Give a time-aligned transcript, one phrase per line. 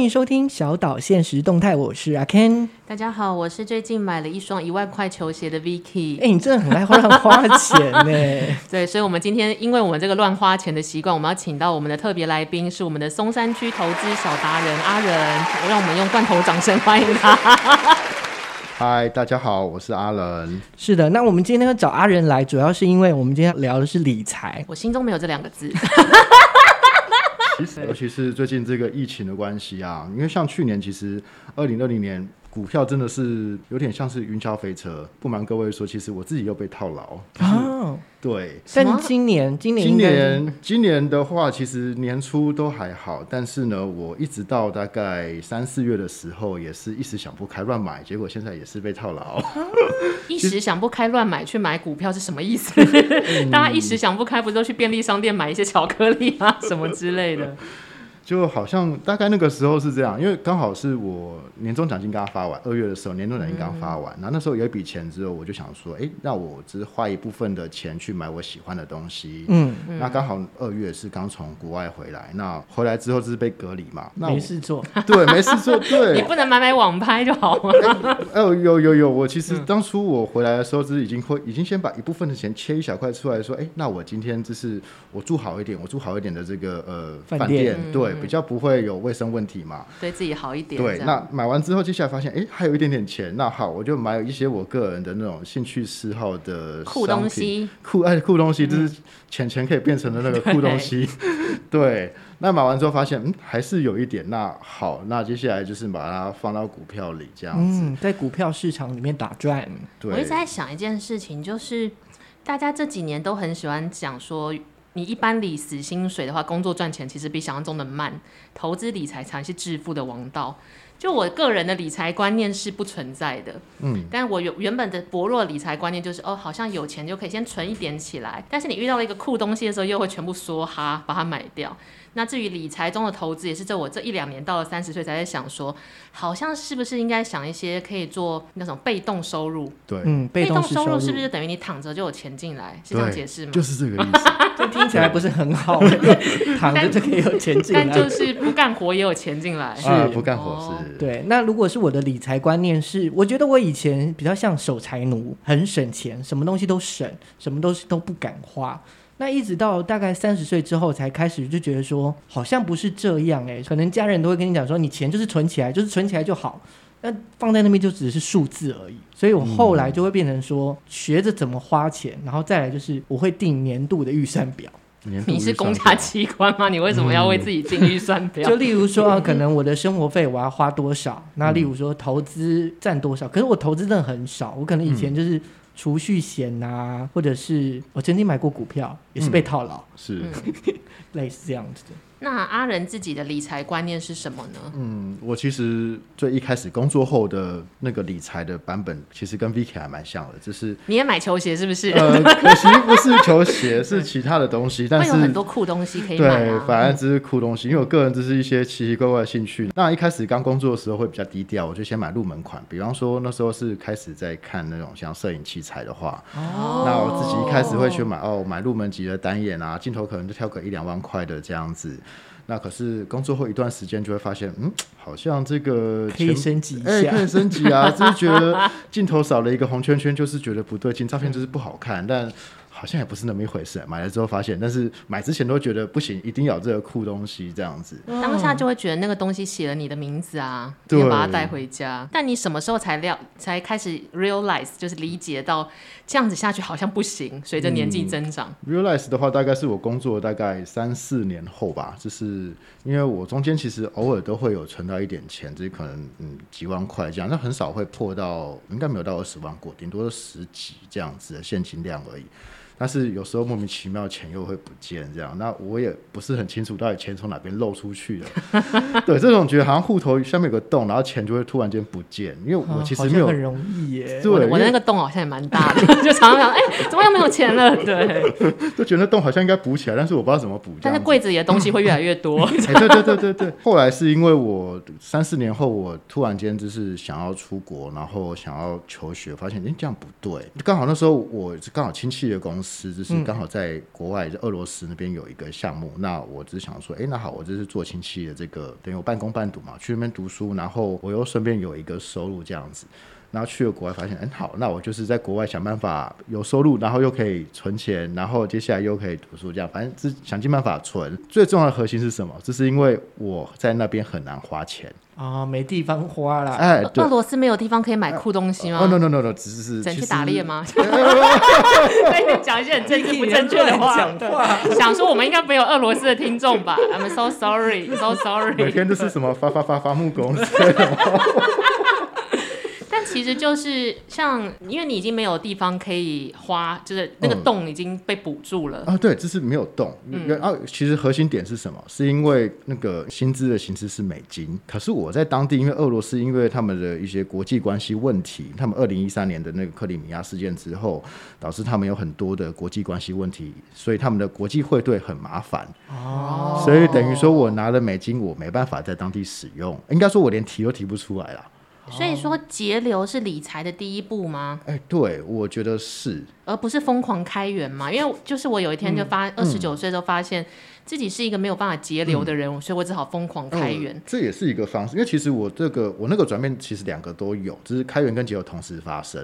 [0.00, 2.66] 欢迎收听小岛现实动态，我是阿 Ken。
[2.86, 6.16] 大家好，我是最近买了一双一万块球鞋的 Vicky。
[6.16, 8.02] 哎、欸，你真的很爱乱花钱呢。
[8.70, 15.14] 对，所以，我们今天因为我们这个乱花钱的习惯，我们要请到我们的特别来宾，是我们的松山区投资小达人阿仁，
[15.68, 17.36] 让我们用罐头掌声欢迎他。
[18.78, 20.62] 嗨，大家好，我是阿仁。
[20.78, 24.64] 是的，那我们今天要找阿仁来，主要是因为我们今天聊的是理财。
[24.66, 25.70] 我心中没有这两个字。
[27.86, 31.22] 尤其是最近这个疫情的关系啊，因为像去年，其实
[31.54, 35.08] 二零二零年股票真的是有点像是云霄飞车。
[35.20, 37.20] 不瞒各位说，其实我自己又被套牢。
[37.38, 38.60] 哦，对。
[38.74, 49.40] 但今年，今年，今年，今年的话，其实年初都还好，但是呢，我一直到大概三四月的时候，也是一时想不开乱买，结果现在也是被套牢。
[50.26, 52.74] 一时想不开乱买去买股票是什么意思？
[53.50, 57.56] 大家一时想不开，不是都去便利商店买一些巧克力啊什么之类的？
[58.30, 69.46] 就好像大概那个时候是这样，因为刚好是我年终奖金刚发完，二月的时候年终奖金刚发完，然后那时候有一笔钱之后，我就想说，哎，那我只是花一部分的钱去买我喜欢的东西。
[69.48, 77.72] 嗯，那刚好二月是刚从国外回来，那回来之后就是被隔离嘛，那没事做，对，没事做，对，你不能买买网拍就好吗？
[78.32, 88.14] 哎呦，有有有，我其实当初我回来的时候，就是已经会已经先把一部分的钱切一小块出来说，哎，那我今天就是我住好一点，我住好一点的这个呃饭店，对。
[88.20, 90.80] 比较不会有卫生问题嘛，对自己好一点。
[90.80, 98.96] 对，那买完之后，接下来发现，哎，还有一点点钱，那好，我就买有一些我个人的那种兴趣嗜好的酷东西，酷哎酷东西，就是
[99.28, 101.08] 钱钱可以变成的那个酷东西。
[101.70, 104.28] 对，对，那买完之后发现，嗯，还是有一点。
[104.28, 109.68] 那好，那接下来就是把它放到股票里，这样子，嗯，在股票市场里面打转。
[109.98, 111.90] 对，我一直在想一件事情，就是
[112.44, 114.54] 大家这几年都很喜欢讲说。
[114.94, 118.20] 你一般理死薪水的话，工作赚钱其实比想象中的慢，
[118.54, 120.58] 投资理财才是致富的王道。
[120.98, 131.74] 就我个人的理财观念是不存在的，嗯，但我原原本的薄弱理财观念就是，哦，好像有钱就可以先存一点起来，但是你遇到了一个酷东西的时候，又会全部梭哈把它买掉。
[132.14, 135.74] 那至于理财中的投资，也是在我这一两年到了三十岁才在想说，
[136.12, 139.72] 好像是不是应该想一些可以做那种被动收入？
[139.86, 142.80] 对，嗯，被动收入是不是等于你躺着就有钱进来？
[142.84, 143.52] 是这样解释吗？
[143.52, 144.30] 就是这个意思。
[144.60, 145.80] 这听起来不是很好，
[146.58, 147.84] 躺着就可以有钱进来。
[147.88, 149.74] 但就是不干活也有钱进来。
[149.74, 150.84] 是、啊、不干活是、哦。
[150.98, 158.78] 对，那如果是我的理财观念是，我觉得我以前比较像守财奴，很省钱，什么东西都省，什么东西都不敢花。
[159.20, 166.58] 那一直到大概三十岁之后，才开始就觉得说，好像不是这样哎、可能家人都会跟你讲说，你钱就是存起来，就是存起来就好，
[167.02, 168.94] 那放在那边就只是数字而已。
[169.14, 174.72] 所以我后来就会变成说，学着怎么花钱，然后再来就是我会定年度的预算表。
[175.04, 176.68] 你是公家机关吗？
[176.70, 178.48] 你为什么要为自己定预算表？
[178.48, 185.40] 就例如说， 可能我的生活费我要花多少，那例如说投资占多少，可是我投资真的很少，我可能以前就是。
[185.76, 190.22] 储蓄险、啊，或者是我曾经买过股票，也是被套牢，嗯、是
[191.14, 191.92] 类似这样子的。
[192.22, 194.72] 那阿仁自己的理财观念是什么呢？
[194.74, 201.90] 嗯，我其实最一开始工作后的那个理财的版本，其实跟 Vicky 还蛮像的，就是你也买球鞋是不是？
[201.92, 204.86] 呃， 可惜不是球鞋，是其他的东西。
[204.86, 206.58] 但是有很多酷东西可以买、啊。
[206.58, 209.70] 对，反正只是酷东西，因为我个人只是一些奇奇怪怪的兴趣。
[209.74, 221.98] 那一开始刚工作的时候会比较低调，我就先买入门款，比方说那时候是开始在看那种像摄影器材的话，哦，那我自己一开始会去买哦，买入门级的单眼啊，镜头可能就挑个一两万块的这样子。
[222.50, 232.30] 那可是工作后一段时间就会发现，嗯，好像这个可以升级一下，欸、可以升级啊，就是觉得镜头少了一个红圈圈，就是觉得不对劲，照片就是不好看，但。
[232.80, 238.00] 好像也不是那么一回事，买了之后发现，但是买之前都觉得不行，一定要有这个酷东西这样子。
[238.06, 242.08] 当下就会觉得那个东西写了你的名字啊，要把它带回家。
[242.10, 245.68] 但你什么时候才料才开始 realize，就是理解到
[246.06, 247.42] 这样子下去好像不行？
[247.44, 251.94] 随着年纪增长、嗯、realize 的话，大概是我工作大概三四年后吧。
[251.98, 252.50] 就是
[252.84, 262.24] 因为我中间其实偶尔都会有存到一点钱，就是可能嗯几万块这样，那很少会破到，应该没有到二十万过，顶多是十几这样子的现金量而已。
[262.80, 268.26] 但是有时候莫名其妙钱又会不见，这样，那我也不是很清楚到底钱从哪边漏出去的。
[269.04, 274.22] 对，这种觉得好像户头下面有个洞，然后钱就会突然间不见，因为我其实没有、哦、很容易耶。
[274.22, 277.76] 对，我那个洞好像也蛮大的， 就常常想，哎、欸，怎么又没有钱了？
[277.84, 278.32] 对，
[278.78, 280.72] 就觉得那洞好像应该补起来，但是我不知道怎么补。
[280.80, 282.44] 但是柜子里的东西会越来越多。
[282.44, 283.52] 哎、欸，对对对对对。
[283.62, 290.50] 后来是因为我三四年后，我突然间就是想要出国，然后想要求学，发现哎、欸、这样不对。
[290.64, 292.69] 刚好那时候我刚好亲戚的公司。
[292.70, 295.92] 司，就是刚好在国外，俄罗斯那边有一个项目。
[295.96, 302.86] 嗯、那我只想说，哎、欸，那好，我这是做亲戚的这个，等于我半工半读嘛，去那边读书，然后我又顺便有一个收入这样子。
[303.30, 311.16] 然后去了国外，发现，嗯，好，那我就是在国外想办法有收入，然后又可以存钱，然后接下来又可以读书，这样，反正是想尽办法存。
[311.28, 312.34] 最重要的核心是什么？
[312.42, 316.52] 就是因为我在那边很难花钱啊、哦，没地方花了。
[316.52, 318.78] 哎，俄罗斯没有地方可以买酷东西吗？
[318.80, 320.64] 哦，no no no no，只是想 去打猎吗？
[322.42, 328.54] 讲一些很政治不正确的话，讲话 想说我们应该没有俄罗斯的听众吧？I'm so sorry，so sorry。
[328.56, 330.34] 每天都是什么发发发发木工。
[333.04, 338.98] 其实就是像，因为你已经没有地方可以花，就是那个洞已经被补住了、嗯、啊。
[338.98, 339.96] 对，这是没有洞。
[340.26, 341.82] 然后、嗯啊、其实核心点是什么？
[341.86, 344.58] 是因为那个薪资的形式是美金。
[344.66, 351.02] 可是我在当地，因为俄罗斯因为他们的一些国际关系问题，他们二零一三年的那个克里米亚事件之后，
[351.38, 355.66] 导致他们有很多的国际关系问题，所以他们的国际汇兑很麻烦。
[355.88, 356.62] 哦。
[356.64, 359.78] 所以等于说我拿了美金，我没办法在当地使用。
[359.88, 361.44] 应该说，我连提都提不出来了。
[361.90, 364.60] 所以说节流是理财的第一步吗？
[364.64, 367.90] 哎、欸，对，我觉得是，而不是疯狂开源嘛。
[367.90, 370.46] 因为就是我有一天就发二十九岁就发现
[370.84, 374.02] 自己是一个没有办法节流的人，嗯、所以我只好疯狂开源、嗯。
[374.06, 379.20] 这也是一个方式，因为其实我这个我那个转变其实两个都有，只是开源跟节流同时发生。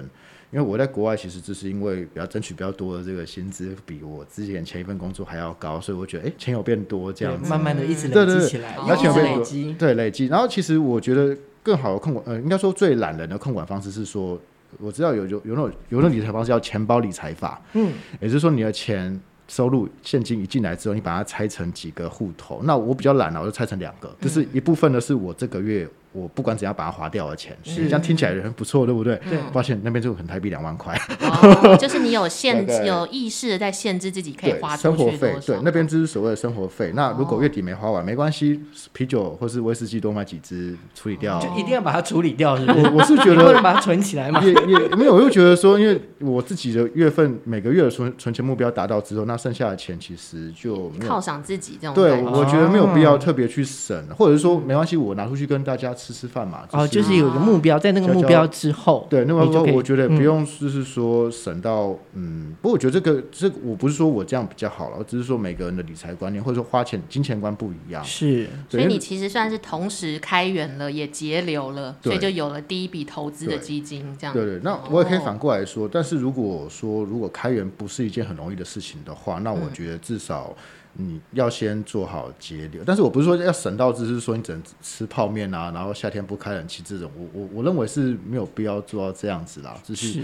[0.49, 10.27] 因为我在国外其实就是因为比较争取比较多的这个薪资，比我之前前一份工作还要高，所以我觉得哎、欸，钱有变多这样子，慢慢的一直累积起来，而且累积，对累积。
[10.27, 11.37] 然后其实我觉得。
[11.67, 14.39] 更好的控管，呃，应该说最懒人的控管方式是说，
[14.79, 17.91] 我知道有有有那种有那种理财方式叫钱包理财法，嗯，
[18.21, 19.19] 也就是说你的钱
[19.49, 25.85] 收入现金一进来之后，你把它拆成几个户头，那我比较懒了，我就拆成两个，就是一部分呢是我这个月。
[26.17, 29.15] 我不管怎样把它划掉的钱，实际上听起来很不错，对不对？
[29.29, 29.37] 对。
[29.53, 35.35] 发现那边就很台币两万块，哦， 就是你有限制、有意识的在限制自己可以花生活费。
[35.45, 36.91] 对，那边就是所谓的生活费。
[36.95, 38.59] 那如果月底没花完，没关系，
[38.93, 41.39] 啤酒或是威士忌多买几支处理掉。
[41.39, 42.79] 就一定要把它处理掉，是不是？
[42.87, 44.43] 我我是觉得 不能把它存起来嘛。
[44.43, 51.95] 也也没有，我就觉得说，因为我自己的月份每个月的存存钱目标达到之后，那剩下的钱其实就犒赏自己这种。
[51.95, 56.65] 对，我觉得没有必要特别去省，或者是说没关系，我拿出去跟大家吃吃吃饭嘛。
[56.71, 74.59] 哦，就是有一个目标，在那个目标之后，对，那么我觉得不用，就是说省到，嗯，不过我觉得这个，这我不是说我这样比较好了，我只是说每个人的理财观念或者说花钱金钱观不一样，是，所以你其实算是同时开源了，也节流了，所以就有了第一笔投资的基金，这样，对对。
[74.63, 80.55] 那我也可以反过来说，但是如果说如果开源不是一件很容易的事情的话，那我觉得至少。
[80.99, 89.79] 你要先做好节流，但是我不是说要省到只是说你只能吃泡面啊，然后夏天不开冷气这种，我我我认为是没有必要做到这样子啦。
[89.83, 90.23] 就是，是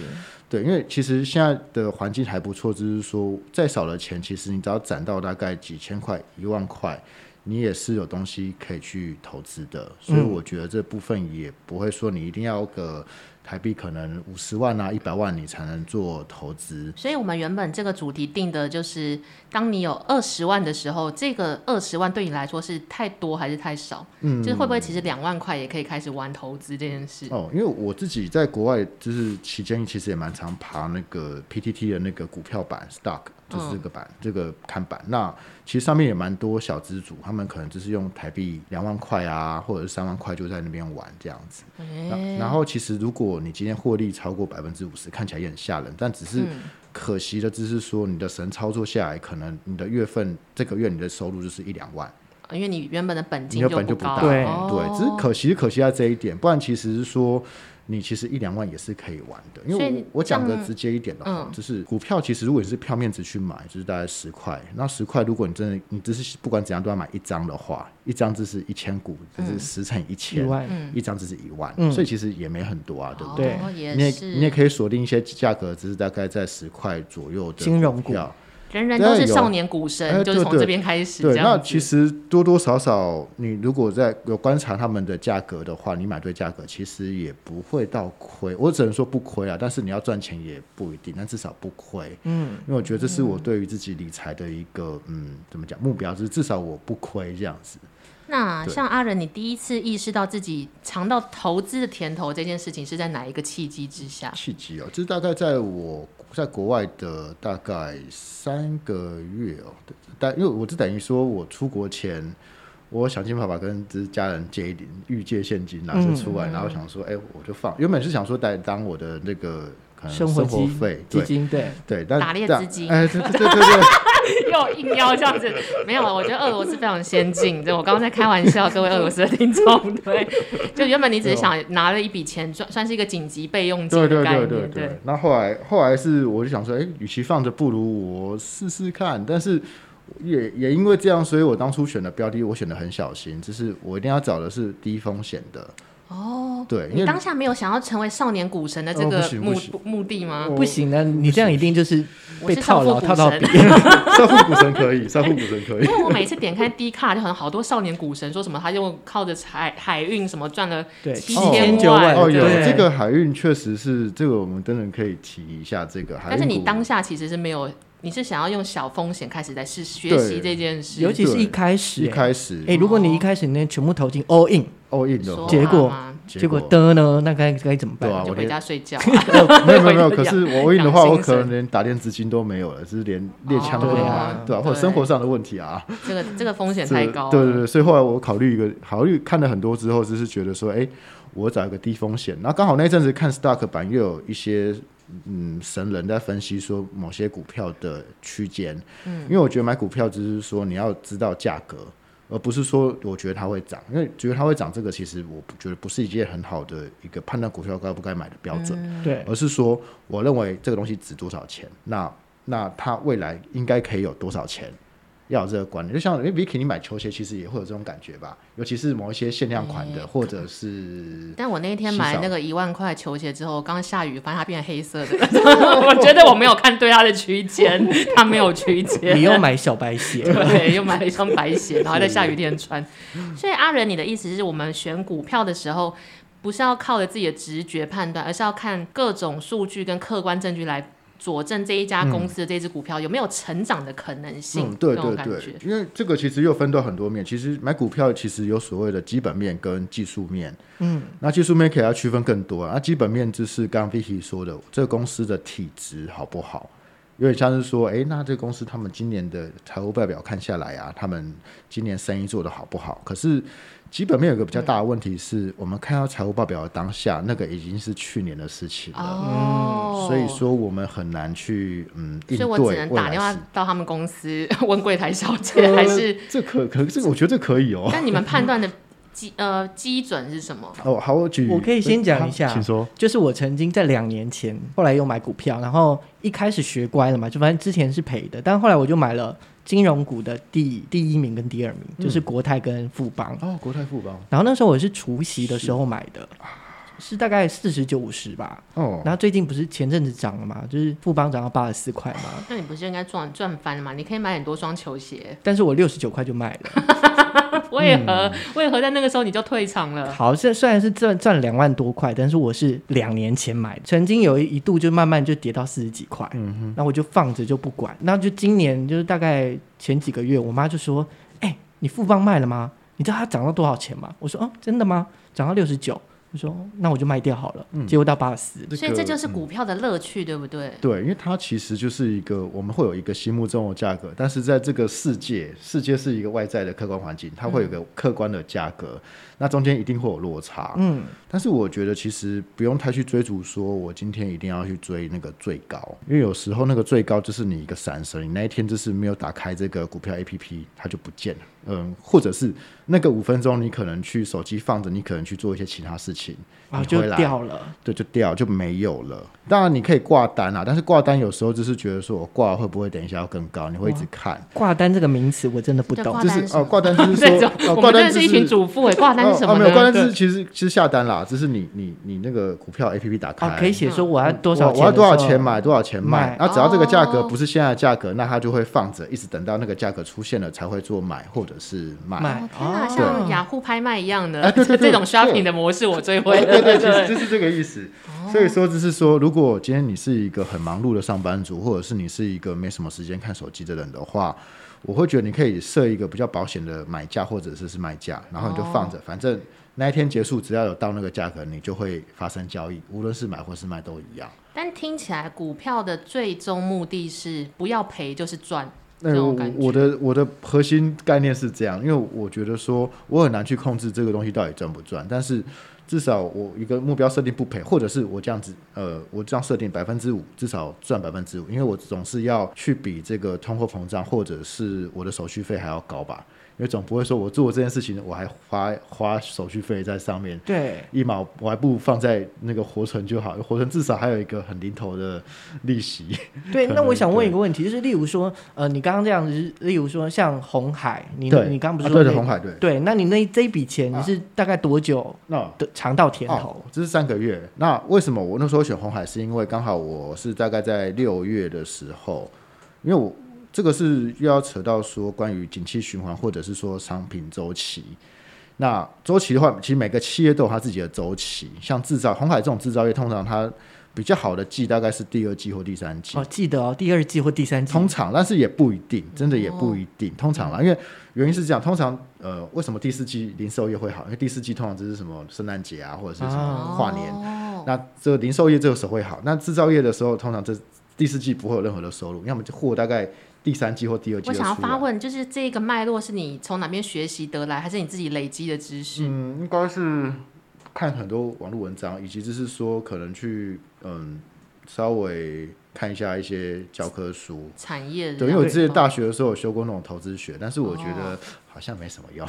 [0.49, 6.99] 对，因为其实现在的环境还不错，就是说再少的钱，其实你只要攒到大概几千块、一万块，
[7.43, 9.91] 你也是有东西可以去投资的。
[10.01, 13.05] 所以我觉得这部分也不会说你一定要个。
[13.43, 16.93] 台币可能五十万啊，一百万你才能做投资。
[16.95, 19.19] 所以，我们原本这个主题定的就是，
[19.51, 24.05] 当你有二十万的时候，这个二十万对你来说是太多还是太少？
[24.21, 27.27] 嗯，就是会不会其实两万块也可以开始玩投资这件事？
[27.31, 33.21] 哦，因为我自己在国外就是期间，其实也蛮常爬那个 PTT 的那个股票版 stock。
[33.53, 35.33] 就是这个板，嗯、这个看板，那
[35.65, 41.63] 其实上面也蛮多小资主，他们可能就是用台币两万块啊，或者是三万块就在那边玩这样子。
[41.77, 46.43] 欸、然后其实如果你今天获利超过百分之五十，看起来也很吓人，但只是
[46.91, 52.11] 可惜的，只是说你的神操作下来，可能你的月份这个月你的收入就是一两万，
[52.51, 57.43] 因为你原本的本金就不，就不大，对对，只是可惜可惜在这一点，不然其实是说。
[57.85, 64.61] 你其实一两万也是可以玩的，因为我我讲的直接一点的话，就是股票其实如果你是票面值去买，就是大概十块。
[64.75, 70.47] 那十块如果你真的你只是不管怎样都要买一张的话，一张就是一千股，就是十乘一千，
[70.93, 73.57] 一张就是一万，所以其实也没很多啊，对不对？
[73.95, 78.13] 你也你也可以锁定一些价格，只是大概在十块左右的金融股。
[78.73, 81.21] 人人都是少年股神，欸、就是从这边开始。
[81.21, 88.55] 对，那其实多多少少，你如果在有观察他们的价格的话，你买对价格，其实也不会到亏。
[88.55, 92.17] 我只能说不亏啊，但是你要赚钱也不一定，但至少不亏。
[92.23, 97.77] 嗯，因为我觉得这是我对于自己理财的一个嗯，嗯，怎么讲目标，就是至少我不亏这样子。
[98.27, 104.31] 那像阿仁，你第一次意识到自己尝到投资的甜头这件事情，是在哪一个契机之下？
[104.35, 106.07] 契机哦，就是大概在我。
[106.33, 109.73] 在国外的大概三个月哦，
[110.17, 112.33] 但因为我这等于说我出国前，
[112.89, 117.75] 我想尽办法跟就是家人借一点预借现金拿出出来，嗯、然后想说，哎、欸，我就放。
[117.77, 119.69] 原本是想说带当我的那个
[120.09, 123.83] 生活费基金，对对，但打猎资金，哎，对对对对对。
[124.53, 125.51] 又硬要这样子，
[125.85, 127.61] 没有，我觉得俄罗斯非常先进。
[127.61, 130.25] 对我刚刚在开玩笑，各位俄罗斯的听众，对，
[130.73, 134.47] 就原本你只是想拿了一笔钱，算算是一个紧急备用金的概念。
[134.47, 134.99] 对对对对对。
[135.03, 139.21] 那后来后来是，我就想说，哎、欸，与其放着，不如我试试看。
[139.25, 139.61] 但是
[140.23, 145.67] 也也因为这样，所以我当初选的标的，我选的很小心，就是我一定要找的是低风险的。
[146.13, 149.53] 哦，对，你当下没有想要成为少年股神的这个目
[149.83, 150.47] 目的吗？
[150.55, 152.03] 不行的，你这样一定就是
[152.45, 153.45] 被套牢套到底。
[154.15, 155.85] 少妇股神可以，少妇股神可以。
[155.85, 162.13] 因为我每次点开 D 卡，就好像好多少年股神说什么，他就靠着海海运什么赚了七千九万。
[162.15, 166.19] 哦，有这个海运确实是这个，我们真的可以提一下这个。
[166.29, 167.67] 但是你当下其实是没有，
[168.03, 174.65] 你是想要用小风险开始在试学习这件事，尤其是一开始，一开始，哎，如果你一开始那全部投进 all in。
[174.89, 175.91] all in 的，结果
[176.27, 177.21] 结果的呢？
[177.23, 178.09] 那该该怎么办？
[178.09, 178.99] 对啊，就回家睡觉。
[179.65, 183.17] 没有没有没有， 可是我 all in 的话，我可能连打电资金都没有了，就是连
[183.47, 184.05] 猎枪都没有，
[184.45, 185.81] 对啊，或者生活上的问题啊。
[186.05, 187.29] 这个这个风险太高。
[187.31, 190.85] 对对对，所以后来我考虑一个，考虑看了很多之后，就是觉得说，哎，
[191.33, 192.37] 我找一个低风险。
[192.43, 194.75] 然后刚好那阵子看 Stock 版又有一些
[195.25, 201.77] 嗯神人在分析说某些股票的区间，嗯，因为我觉得买股票只是说你要知道价格。
[202.29, 208.79] 而不是说我觉得它会涨，因为觉得它会涨，这个其实我觉得不是一件很好的一个判断股票该不该买的标准。
[208.81, 212.11] 嗯、对，而是说我认为这个东西值多少钱，那
[212.45, 214.73] 那它未来应该可以有多少钱。
[215.33, 218.37] 要有这个观念，就像因为 Vicky 你买球鞋，其实也会有这种感觉吧？
[218.55, 221.33] 尤其是某一些限量款的，嗯、或者是……
[221.35, 225.17] 但我那天买那个一万块球鞋之后，刚刚下雨，发现它变黑色的。
[225.87, 227.85] 我觉得我没有看对它的区间，
[228.15, 229.17] 它没有区间。
[229.17, 232.85] 你又买小白鞋， 对，又买了一双白鞋，然后在下雨天穿。
[233.35, 235.95] 所以阿仁，你的意思是我们选股票的时候，
[236.41, 240.91] 不是要靠着自己的直觉判断，而是要看各种数据跟客观证据来。
[241.23, 244.69] 佐证这一家公司的这只股票有没有成长的可能性？
[244.69, 247.23] 嗯，对对对，因为这个其实又分到很多面。
[247.23, 250.53] 其实买股票其实有所谓的基本面跟技术面。
[250.79, 252.71] 嗯，那技术面可以要区分更多啊。
[252.73, 256.69] 那基本面就是刚刚 Vicky 说的，这个公司的体质好不好？
[257.15, 261.33] 有点像是说，哎，那这个公司他们今年的财务报表看下来啊，他们
[261.69, 263.01] 今年生意做得好不好？
[263.05, 263.41] 可是。
[263.93, 272.37] 基本面有个比较大的问题是，嗯、我们看到财务报表的当下，那个已经是去年的事情了，哦、所以说我们很难去嗯应对。
[272.37, 277.87] 所以我只能打电话到他们公司问柜台小姐，还是、呃、这可可这个我觉得这可以哦。
[277.91, 278.67] 但你们判断的
[279.13, 280.73] 基呃基准是什么？
[280.83, 282.87] 哦，好，我举，我可以先讲一下，请说。
[282.95, 289.37] 就是我曾经在两年前，后来又买股票，然后一开始学乖了嘛，就反正之前是赔的，但后来我就买了。
[289.65, 293.37] 金融股的第第一名跟第二名、嗯、就是国泰跟富邦。
[293.41, 294.19] 哦，国泰富邦。
[294.29, 296.27] 然后那时候我是除夕的时候买的，
[296.99, 298.61] 是，大概四十九五十吧。
[298.75, 302.29] 哦，然后最近不是前阵子涨了嘛，就是富邦涨到八十四块嘛。
[302.49, 303.93] 那你不是应该赚赚翻了吗？
[303.93, 305.37] 你可以买很多双球鞋。
[305.41, 307.63] 但是我六十九块就卖了。
[307.71, 308.11] 为何？
[308.13, 310.11] 嗯、为何在那个时候你就退场了？
[310.11, 317.95] 好，这虽然是赚赚两万多块，但是我是两年前买的，曾经有一度就慢慢就跌到四十几块，嗯哼，那我就放着就不管。
[318.01, 321.05] 那就今年就是大概前几个月，我妈就说
[321.41, 322.71] ：“哎、欸，你富邦卖了吗？
[322.97, 325.07] 你知道它涨到多少钱吗？”我说：“哦，真的吗？
[325.33, 325.99] 涨到六十九。”
[326.33, 330.73] 我说：“那我就卖掉好了。”结果到八十，所以这就是股票的乐趣，嗯、对不对？
[330.81, 339.01] 对，因为它其实就是一个我们会有一个心目中的价格，但是在这个世界，世界是一个外在的客观环境，它会有一个客观的价格，嗯、
[339.37, 340.73] 那中间一定会有落差。
[340.77, 351.41] 嗯，但是我觉得其实不用太去追逐，说我今天一定要去追那个最高，因为有时候那个最高就是你一个闪神，你那一天就是没有打开这个股票 APP，它就不见了。
[351.65, 352.53] 嗯，或者是
[352.85, 356.35] 那个五分钟，你可能去手机放着，你可能去做一些其他事情，
[356.69, 359.21] 啊，就掉了，对，就掉就没有了。
[359.47, 364.41] 当然你可以挂单啊，但是挂单有时候就是觉得说我挂会不会等一下要更高，你会一直看。
[364.53, 369.57] 挂单这个名词我真的不懂，就是哦，挂单就是说， 挂单是一群主妇哎，挂单是什么？
[369.57, 382.17] 没有挂单是其实其实下单啦，就是你你你那个股票 APP 打开，可以写说我要多少，我要多少钱买多少钱卖，那只要这个价格不是现在的价格，那它就会放着，一直等到那个价格出现了才会做买或者是卖。
[382.17, 386.39] 哦、天哪，像雅虎拍卖一样的，对这种 shopping 的模式我最会。
[386.45, 387.89] 对对，其实就是这个意思。
[388.31, 394.35] 所以说，就是说，如果今天你是一个很忙碌的上班族，或者是你是一个没什么时间看手机的人的话，
[394.81, 399.39] 我会觉得你可以设一个比较保险的买价或者是是卖价，然后你就放着，反正
[399.75, 404.27] 那一天结束，只要有到那个价格，你就会发生交易，无论是买或是卖都一样。
[404.53, 408.71] 但听起来，股票的最终目的是不要赔就是赚。
[409.03, 415.43] 那我我的我的核心概念是这样，因为我觉得说我很难去控制这个东西到底赚不赚，但是
[415.85, 426.25] 至少我一个目标设定不赔，或者是我这样子，呃，我这样设定百分之五，至少赚百分之五，因为我总是要去比这个通货膨胀或者是我的手续费还要高吧。
[426.57, 435.21] 因为总不会说我做这件事情，我还花花手续费在上面，对，一毛我还不如放在那个活存就好，活存至少还有一个很零头的
[435.63, 436.15] 利息。
[436.53, 446.63] 对，那我想问一个问题，就是例如说，呃，你刚刚这样子，例如说像红海，你你刚刚不是说、啊、对的鸿海对，对，那你那这一笔钱你是大概多久那的尝到甜头？
[446.71, 447.41] 这是三个月。
[447.55, 449.03] 那为什么我那时候选红海？
[449.05, 452.29] 是因为刚好我是大概在六月的时候，
[452.83, 453.11] 因为我。
[453.53, 457.83] 这个是又要扯到说关于景气循环，或者是说商品周期。
[458.57, 461.51] 那周期的话，其实每个企业都有它自己的周期。
[461.61, 463.51] 像制造，红海这种制造业，通常它
[463.93, 466.17] 比较好的季大概是第二季或第三季。
[466.17, 467.71] 哦，记得哦，第二季或第三季。
[467.71, 470.11] 通常，但是也不一定，真的也不一定。
[470.15, 470.77] 通常啦，因为
[471.13, 474.03] 原因是这样，通常呃，为什么第四季零售业会好？
[474.05, 477.11] 因为第四季通常就是什么圣诞节啊，或者是什么跨年。
[477.13, 479.19] 哦、那这个零售业这个时候会好。
[479.23, 480.55] 那制造业的时候，通常这
[480.97, 483.07] 第四季不会有任何的收入，要么就货大概。
[483.43, 489.05] 第三季或第二季，我想要发问，就是这个脉络是你从哪边学习得来，还是你自己累积的知识？
[489.05, 490.11] 嗯，应该是
[490.73, 494.21] 看很多网络文章，以及就是说可能去嗯
[494.65, 497.49] 稍微看一下一些教科书。
[497.57, 501.17] 产业对，因为我之前大学的时候有修过那种投资学，但是我觉得。
[501.53, 502.27] 好像没什么用，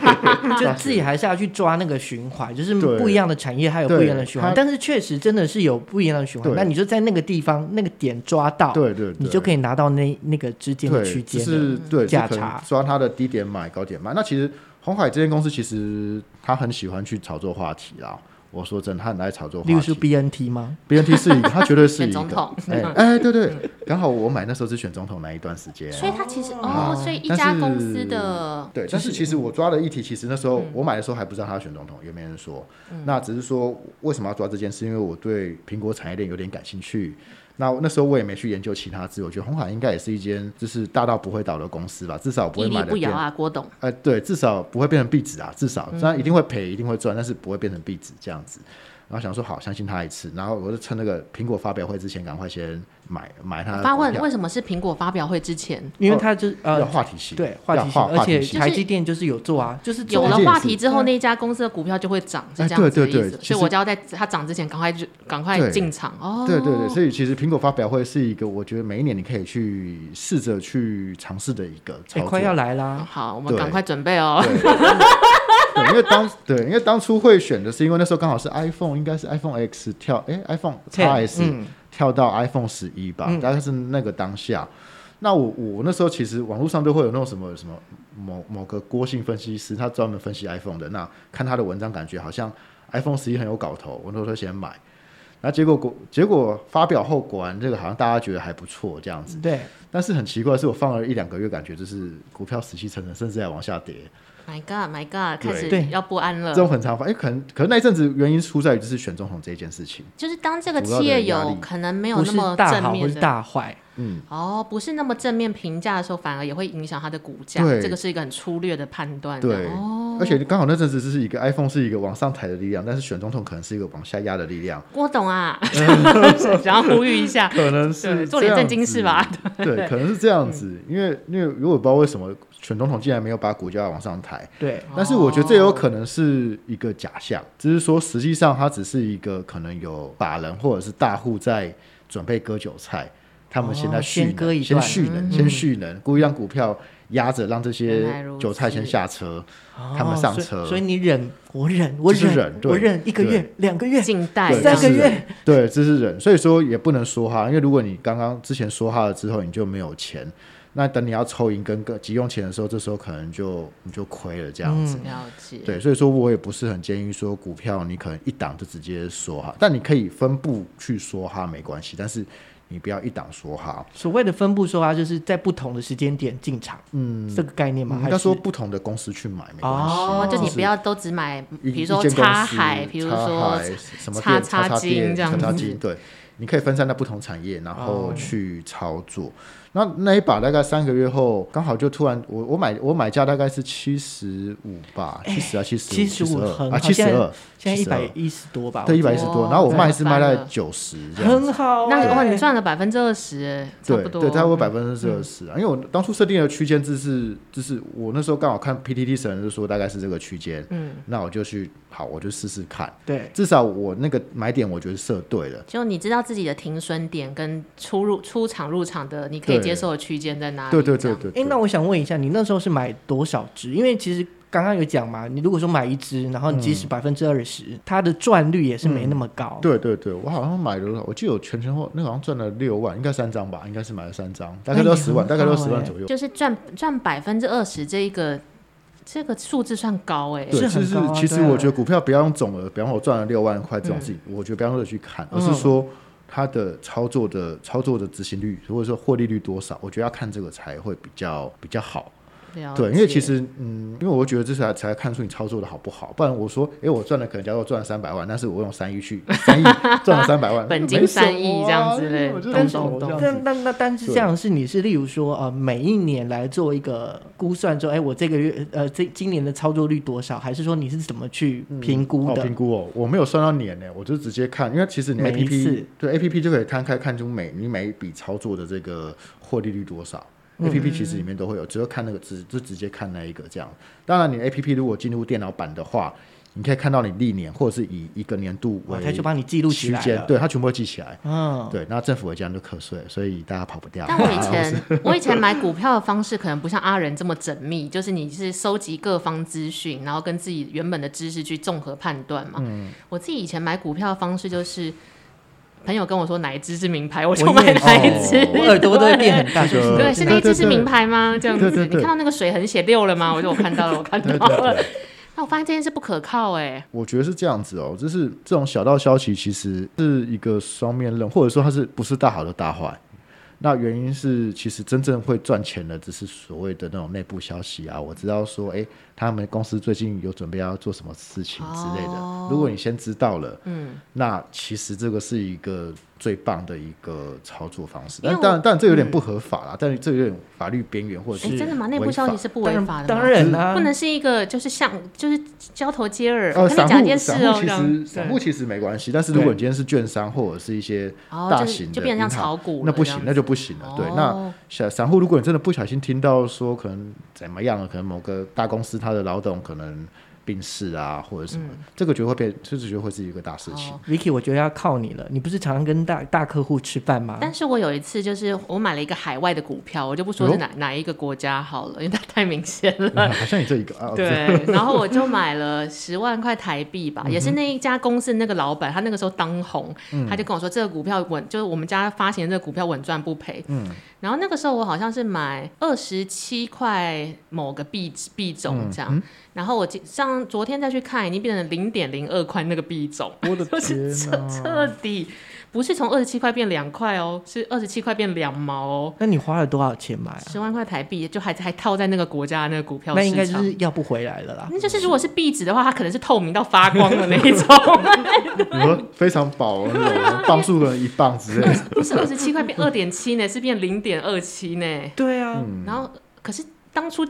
[0.60, 6.52] 就自己还是要去抓那个循环，就是不一样的产业还有不一样的循环，但是确实真的是有不一样的循环。
[6.54, 14.12] 那你就在那个地方那个点抓到，对对，你就可以拿到那那个之间的区间是对价差，抓它的低点买高点卖。
[14.14, 14.50] 那其实
[14.82, 18.18] 红海这间公司其实他很喜欢去炒作话题啦。
[18.56, 19.62] 我说真的，他很爱炒作。
[19.64, 22.12] 例如是 BNT 吗？BNT 是一个， 他绝对是一个。
[22.12, 22.56] 总统。
[22.70, 23.52] 哎 哎，对对，
[23.86, 25.92] 刚好我买那时候是选总统那一段时间。
[25.92, 32.66] 所以他其实哦，所以一家公司的对，但是其实我抓的议题，其实那时候我买的时候还不知道他要选总统，也没人说。
[33.04, 34.86] 那只是说为什么要抓这件事？
[34.86, 37.14] 因为我对苹果产业链有点感兴趣。
[37.56, 43.64] 那那时候我也没去研究其他字，我觉得红海应该也是一间就是大到不会倒的公司吧，至少不会卖的不摇啊，郭董。
[43.80, 48.60] 哎、呃，对，至少不会变成壁纸啊，至少虽然一定会赔，一定会赚，但是不会变成壁纸这样子。
[49.08, 53.80] 然后想说好，相信他一次，然后我就趁那个苹果发表会之前，赶快先买买它。
[53.80, 55.80] 发问为什么是苹果发表会之前？
[55.98, 63.38] 因为他就呃要话题性，对话题性，而且台积电就是有做啊，就是有了话题之后，那一家公司的股票就会涨，是这样子的意思。
[63.40, 66.44] 所以我就要在它涨之前赶快就赶快进场哦。
[66.44, 72.28] 对对对，所以其实苹果发表会是一个我觉得每一年你可以去试着去尝试的一个操作。
[72.28, 74.44] 快要来啦，好，我们赶快准备哦。
[75.86, 84.68] 对，因为当对，因为当初会选的是因为那时候刚好是 iPhone，应该是 iPhone X 跳，哎，iPhone XS、嗯、跳到 iPhone 十一吧，大概是那个当下。
[85.20, 87.74] 那我我那时候其实网络上都会有那种什么什么
[88.14, 90.88] 某某个郭姓分析师，他专门分析 iPhone 的。
[90.90, 92.52] 那看他的文章，感觉好像
[92.92, 94.78] iPhone 十一很有搞头，我那时候先买。
[95.40, 99.38] 那结果果结果发表后，果然这个好像大家觉得还不错，这样子。
[99.38, 99.60] 对。
[99.90, 103.94] 但是很奇怪是，我放了一两个月，感觉就是股票死气沉沉，甚至在往下跌。
[104.48, 106.54] My God, My God，开始要不安了。
[106.54, 110.04] 这种很常发，哎，可能可能那一阵子原因出在于就是选总统这一件事情。
[110.16, 117.62] 就是当这个企业有可能没有那么正面的大坏，嗯，哦，不是那么正面评价的时候，反而也会影响它的股价。
[117.80, 119.40] 这个是一个很粗略的判断。
[119.40, 119.66] 对，
[120.18, 124.82] 而且刚好那阵子就是一个 iPhone 是一个往上抬的力量，但是选总统可能是一个往下压的力量。
[124.92, 125.58] 郭董啊，
[126.62, 129.26] 想要呼吁一下，可能是做点正经事吧。
[129.58, 132.34] 对，可能是这样子，因为因为如果不知道为什么。
[132.62, 141.72] 选总统竟然没有把股价往上抬，对，但是我觉得这有可能是一个假象，只是说实际上它只是一个可能有法人或者是大户在
[142.08, 143.08] 准备割韭菜，
[143.56, 146.78] 他们现在蓄能，先蓄能，先蓄能，故意让股票
[147.12, 148.06] 压着，让这些
[148.38, 149.42] 韭菜先下车，
[149.96, 150.66] 他们上车。
[150.66, 156.20] 所以你忍，我忍，我忍，我忍一个月、两个月、静待三个月，对，这是忍。
[156.20, 160.30] 所以说也不能说哈，因为如果你刚刚之前说哈了之后，你就没有钱。
[160.74, 164.98] 那等你要抽银跟急用钱的时候，这时候可能就你就亏了这样子。
[165.02, 165.56] 了解。
[165.64, 172.22] 对，所以说我也不是很建议说股票你可能一档就直接说哈，但你可以分步去说哈没关系，但是
[172.68, 173.84] 你不要一档说哈。
[173.94, 178.00] 所谓的分布说哈，就是在不同的时间点进场，嗯，这个概念嘛。
[178.02, 179.94] 应该说不同的公司去买没关系。
[179.94, 183.60] 哦，就你不要都只买，比如说插海，比如说
[183.98, 185.74] 什么叉叉金这样子。
[185.74, 185.96] 对，
[186.38, 189.30] 你可以分散在不同产业，然后去操作。
[189.72, 196.38] 那那一把大概三个月后，刚好就突然我我买我买价大概是七十五吧，七十啊七十七十五
[196.70, 197.30] 啊七十二，
[197.74, 205.46] 现在一百一十多吧，对一百一十多，然后我卖是卖在九十，很好，那哇你赚了百分之二十，差不多，对，差不多百分之二十。
[205.46, 220.70] 啊，因为我当初设定的区间就是就是我那时候刚好看 PTT 神就说大概是这个区间，嗯，那我就去好我就试试看，对，至少我那个买点我觉得设对了，就你知道自己的停损点跟出入出场入场的你可以接受的区间在哪里？
[220.70, 221.42] 对对对对。
[221.42, 223.72] 哎，那我想问一下，你那时候是买多少只？
[223.72, 224.26] 因为其实
[224.56, 229.58] 刚刚有讲嘛，你如果说买一只，然后你即使百分之二十，它的赚率也是没那么高。
[229.62, 236.06] 对对对，我好像买了，我记得有全前后那好像赚了六万，应该三张吧，应该是买了三张，大概都十万，大概都十万左右。
[236.06, 238.38] 就是赚赚百分之二十这一个
[239.04, 240.96] 这个数字算高哎，是是是。
[241.14, 245.86] 其实我觉得股票不要用总额，比方我赚了六万块这种事情，我觉得不要用这去看，而是说。
[246.28, 252.10] 它的操作的操作的执行率，或者说获利率多少，我觉得要看这个才会比较比较好。
[252.74, 256.12] 对，因为其实，嗯，因为我觉得这才才看出你操作的好不好。
[256.16, 259.62] 不然我说，哎，我赚了可能假如我赚了三百万，但是我用三亿去 三亿
[260.04, 262.32] 赚了三百万， 本金三亿这样子嘞。
[262.52, 262.78] 但是，
[263.20, 272.42] 但但那但是这样是你是例如说呃每一年来做一个估算，说哎我这个月呃这今年的操作率多少，还是说你是怎么去评估的？
[272.42, 280.24] 评估哦，我没有算到年呢，我就直接看，因为其实你 A P P 对 A P P 就可以摊开看出每你每一笔操作的这个获利率多少。
[280.58, 283.68] A P P 其实里面都会有，只要看那个直就直接看那一个这样。
[284.04, 286.14] 当然，你 A P P 如果进入电脑版的话，
[286.54, 291.18] 你可以看到你历年或者是以一个年度为，它就帮你记录起来，对，它全部会记起来。
[291.24, 294.06] 嗯，对，那政府会这样就课税，所以大家跑不掉。
[294.08, 302.58] 但我以前我以前买股票的方式可能不像阿仁这么缜密， 就是你是收集各方资讯，然后跟自己原本的知识去综合判断嘛。
[302.62, 304.90] 嗯，我自己以前买股票的方式就是。
[305.86, 308.36] 朋友跟我说哪一支是名牌，我就买哪一支。
[308.52, 311.38] 我耳朵都会变很大， 对，是那一支是名牌吗？
[311.40, 313.32] 这样子，你看到那个水痕写六了吗？
[313.32, 314.76] 我说我看到了，我看到了。
[315.36, 316.84] 那我发现这件事不可靠哎。
[316.90, 322.98] 我觉得是这样子哦，就是这种小道消息其实是一个双面刃，或者说它是不是大好的大坏？
[323.66, 328.00] 那原因是其实真正会赚钱的只是所谓的那种内部消息啊。
[328.00, 332.12] 我知道说，哎，他们公司最近有准备要做什么事情之类的。
[332.12, 335.92] 哦、如果你先知道了，嗯，那其实这个是一个。
[336.18, 339.72] 最棒的一个操作方式，但当然，当然这有点不合法啦。
[339.72, 341.86] 嗯、但是这有点法律边缘，或者是、欸、真的吗？
[341.88, 343.04] 内部消息是不违法的吗？
[343.06, 345.38] 当然啦、啊，不能是一个就是像就是
[345.74, 346.54] 交头接耳。
[346.54, 353.94] 呃，散户散户其实散户其实没关系，但是如果你今天是券商或者是一些大型的，就变成像炒股，那不行，那就不行了。
[353.96, 360.06] 对，那小散户，如果你真的不小心听到说可能怎么样了，可能某个大公司他的老董可能。
[360.46, 363.92] 病逝啊，或者什么，嗯、这个就会变，这就会是一个大事情。
[363.92, 365.26] 哦、Vicky，我觉得要靠你了。
[365.28, 367.36] 你不是常常跟大大客户吃饭吗？
[367.40, 373.28] 但是我有一次就是我买了一个海外的股票，我就不说是哪、哦、哪一个国家好了，因为它太明显了、嗯。
[373.32, 374.12] 好像你这一个啊。
[374.14, 383.64] 对， 然后我就买了十万块台币吧，也是那一家公司那个老板，他那个时候当红，嗯、他就跟我说这个股票稳，就是我们家发行的这个股票稳赚不赔。
[383.66, 383.84] 嗯。
[384.20, 389.22] 然后那个时候我好像是买二十七块某个币币种这样，嗯嗯、
[389.56, 395.26] 然后我像昨天再去看，已经变成零点零二块那个币种，我的 天啊，彻底。
[395.72, 399.14] 不是从二十七块变两块哦，是二十七块变两毛哦。
[399.18, 400.42] 那你花了多少钱买啊？
[400.50, 403.24] 十万块台币，就还还套在那个国家的那个股票市场。
[403.24, 404.68] 那应该是要不回来了啦。
[404.70, 407.66] 那就是如果是壁纸的话，它可能是透明到发光的 那一种。
[408.72, 411.74] 你说非常薄那种，磅数可能一磅之类的。
[411.90, 415.10] 不是二十七块变二点七呢，是变零点二七呢。
[415.14, 416.10] 对啊，嗯、然后
[416.42, 417.26] 可是当初。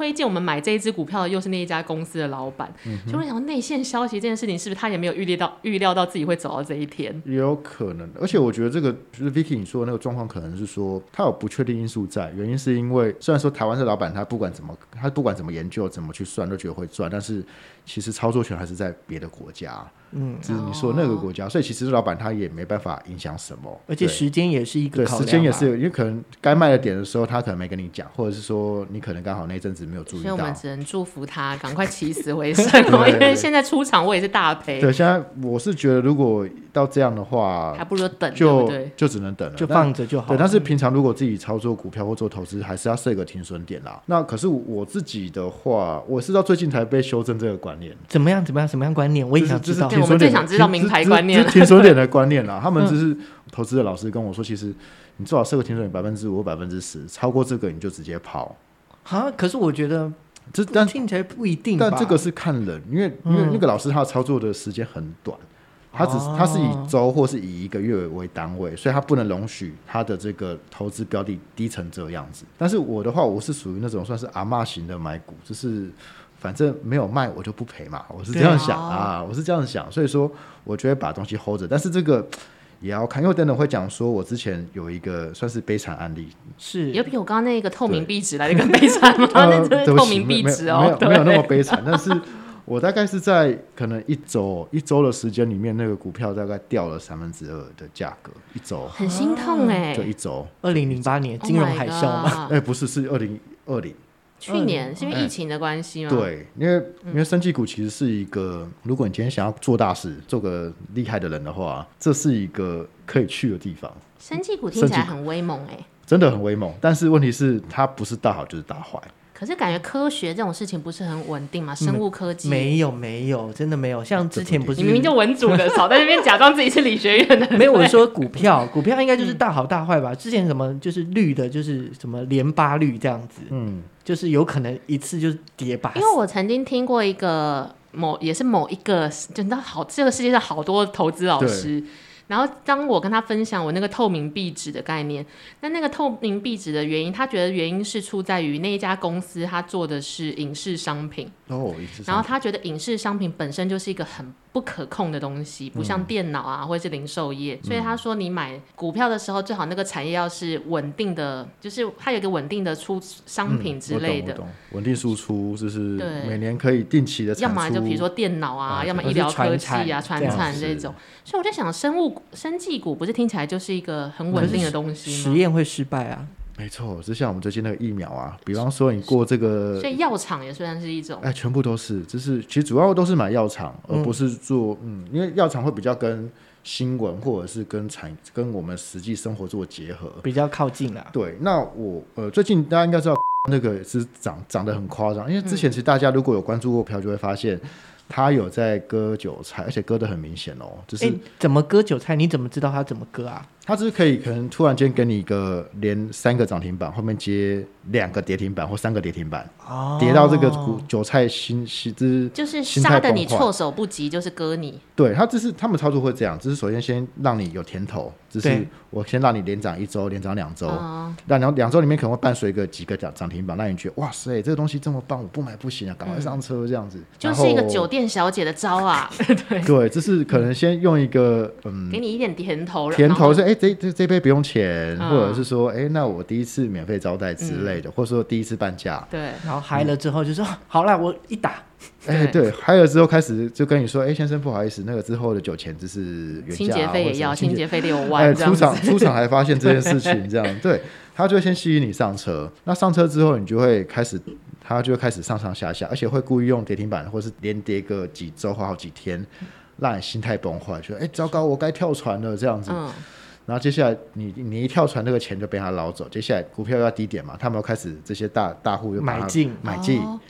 [0.00, 3.12] 推荐我们买这一只股票的又是那一家公司的老板，嗯、哼。
[3.12, 7.22] 就会想内线消息这件事情是不是他也没有预料到预料到自己会走到这一天？
[7.26, 17.44] 也有可能，而且我觉得这个就是 Vicky 你说的那个状况，可能是说他有不确定因素在，原因是因为虽然说台湾的老板他不管怎么他不管怎么研究怎么去算都觉得会赚，但是
[17.90, 19.84] 其实操作权还是在别的国家。
[20.12, 32.66] 嗯，就是你说那个国家，所以其实老板他也没办法影响什么，而且时间也是一个对，时间也是有，因为可能该卖的点的时候，他可能没跟你讲，或者是说你可能刚好那阵子没有注意到，所以我们只能祝福他赶快起死回生，
[33.12, 34.80] 因为现在出场我也是大赔。
[34.80, 40.26] 对，现在我是觉得如果到这样的话，还不如等，就就只能等了，就放着就好。
[40.26, 44.02] 对，但是平常如果自己操作股票或做投资，还是要设一个停损点啦。
[44.06, 48.44] 那可是我自己的话，我是到最近才被修正这个观念，怎么样？
[48.44, 48.68] 怎么样？
[48.68, 49.28] 什么样观念？
[49.28, 49.88] 我也想知道。
[49.88, 50.86] 我们最想知道名。
[50.86, 52.60] 牌 观念，停损点的观念啦。
[52.62, 53.16] 他们只是
[53.50, 54.72] 投资的老师跟我说，其实
[55.16, 58.56] 你最好设个停损点百分之五、百分之十，超过这个你就直接跑。
[59.04, 60.12] 啊，可是我觉得
[60.52, 61.78] 这但听起来不一定。
[61.78, 65.36] 但这个是看人，因为因为那个老师他操作的时间很短，
[65.92, 72.44] 他只是他是以周或是以一个月为单位，所以他不能容许他的这个投资标的低成这样子。
[72.58, 75.90] 但是我的话，我是属于那种算是阿妈型的买股，就是
[76.40, 80.30] 反正没有卖我就不赔嘛，我是这样想啊，我是这样想，所以说
[80.64, 81.68] 我就会把东西 hold 着。
[81.68, 82.26] 但是这个
[82.80, 89.28] 也要看，因为等等会讲说我之前有一个算是悲惨案例，是有比我刚刚那个透明壁纸来的更 悲惨吗？
[89.34, 92.10] 那透明壁纸哦，没有没有那么悲惨，但是。
[92.66, 100.46] 我大概是在可能一周一周的时间里面，那个股票大概掉了三分之二的价格，一周很心痛哎、欸，就一周。
[100.62, 103.92] 二零零八年金融海啸嘛，哎、oh 欸，不是，是二零二零，
[104.40, 106.10] 去年是因为疫情的关系吗？
[106.10, 113.92] 对，因为因为生技股其实是一个，如果你今天想要做大事，做个厉害的人的话，这是一个可以去的地方。
[114.18, 118.98] 生技股听起来很威猛哎、欸，真的很威猛，但是问题是它不是大好就是大坏。
[119.40, 121.74] 可是感觉科学这种事情不是很稳定嘛？
[121.74, 124.04] 生物科技没有没有，真的没有。
[124.04, 127.48] 像之前不是你明明就文组的，少在那边假装自己是理学院的。
[127.56, 130.14] 没有，我说股票， 股票应该就是大好大坏吧？
[130.14, 135.90] 之前什么就是绿的，就是什么连八绿这样子，嗯，就是有可能一次就是跌八。
[135.96, 141.82] 因为我曾经听过一个某也是某一个，就你知道好这个世界上好多投资老师。
[142.30, 145.26] 然后当我跟他分享我那个透明壁纸的概念，
[145.62, 151.28] 那那个透明壁纸的原因，他觉得原因是出在于那一家公司他做的是影视商品。
[151.50, 151.74] 哦，
[152.06, 164.36] 然后他觉得影视商品本身就是一个很不可控的东西，不像电脑啊或者是零售业，嗯，所以他说你买股票的时候，最好那个产业要是稳定的，就是它有一个稳定的出商品之类的，
[164.72, 165.80] 稳定输出就是
[166.26, 170.94] 每年可以定期的，要么就比如说电脑啊，啊要么医疗科技啊、传产这种。
[171.24, 175.16] 所以我在想，生物生技股不是听起来就是一个很稳定的东西吗？
[175.22, 176.26] 实验会失败啊。
[176.60, 186.30] 没错，就像我们最近那个疫苗啊，比方说你过这个，所以药厂也算是一种，哎，全部都是，就是其实主要都是买药厂，而不是做嗯，嗯，因为药厂会比较跟
[186.62, 191.06] 新闻或者是跟产跟我们实际生活做结合，比较靠近啊。
[191.10, 193.16] 对，那我呃最近大家应该知道
[193.50, 197.58] 那个是涨涨得很夸张，因为之前其实大家如果有关注过票，就会发现。
[198.12, 200.66] 他有在割韭菜，而且割得很明显哦。
[200.84, 202.16] 就是、欸、怎么割韭菜？
[202.16, 203.46] 你怎么知道他怎么割啊？
[203.64, 214.80] 他只是可以可能突然间给你一个连三个涨停板，后面接两个跌停板或三个跌停板，哦、跌到这个股韭菜心心之就是杀的你措手不及，就是割你。
[214.96, 220.66] 对他，只是他们操作会这样，只是首先先让你有甜头，只是我先让你连涨一周，连涨两周，
[221.26, 226.98] 那然后两周里面可能会伴随个几个涨涨停板，让你觉得哇塞，这个东西这么棒，我不买不行啊，赶快上车这样子。
[226.98, 229.10] 嗯、就是一个酒店小姐的招啊，
[229.48, 233.56] 对 对，这是可能先用一个嗯，给你一点甜头，甜头是哎。
[233.60, 241.62] 这这这杯不用钱，嗯、或者是说，哎，那我第一次免费招待之类的，嗯、或者说第一次半价，对，然后嗨了之后就说，嗯、好啦，我一打，
[242.06, 250.80] 哎，对，嗨了之后开始就跟你说，哎，先生不好意思，那个之后的酒钱就是原价，清洁费也要，清洁费六万，哎，出场 出场还发现这件事情，这样，对，
[251.14, 254.18] 他就先吸引你上车，那上车之后，你就会开始，
[254.60, 259.26] 他就会开始上上下下，而且会故意用跌停板，或是连跌个几周或好几天。
[259.78, 262.86] 让你心态崩坏，说：“哎，糟糕，我该跳船了。”这样子，嗯、
[263.50, 266.08] 然后接下来你你一跳船，那个钱就被他捞走。
[266.08, 270.00] 接下来股票要低点嘛，他们又开始这些大大户又买进买进。
[270.02, 270.20] 哦、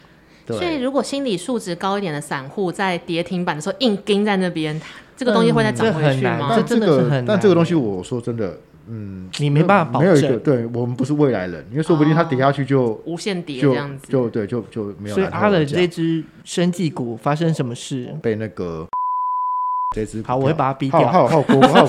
[0.46, 4.80] 所以如果心理素质高一点的散户在跌停板的时候硬盯在那边，
[5.18, 6.48] 这个东西会再涨回去吗？
[6.52, 7.26] 嗯、这真的是很难。
[7.26, 10.11] 但这个东西，我说真的，嗯，你没办法保证。
[10.11, 15.14] 没有一个，对我们不是未来人，因为说不定它跌下去就、哦、无限跌这样子，就，就对，就就没有。
[15.14, 18.16] 所以他的这只生技股发生什么事？
[18.22, 18.88] 被那个。
[19.96, 21.09] 这只好，我会把它逼掉。
[21.09, 21.87] 还有还有还有还有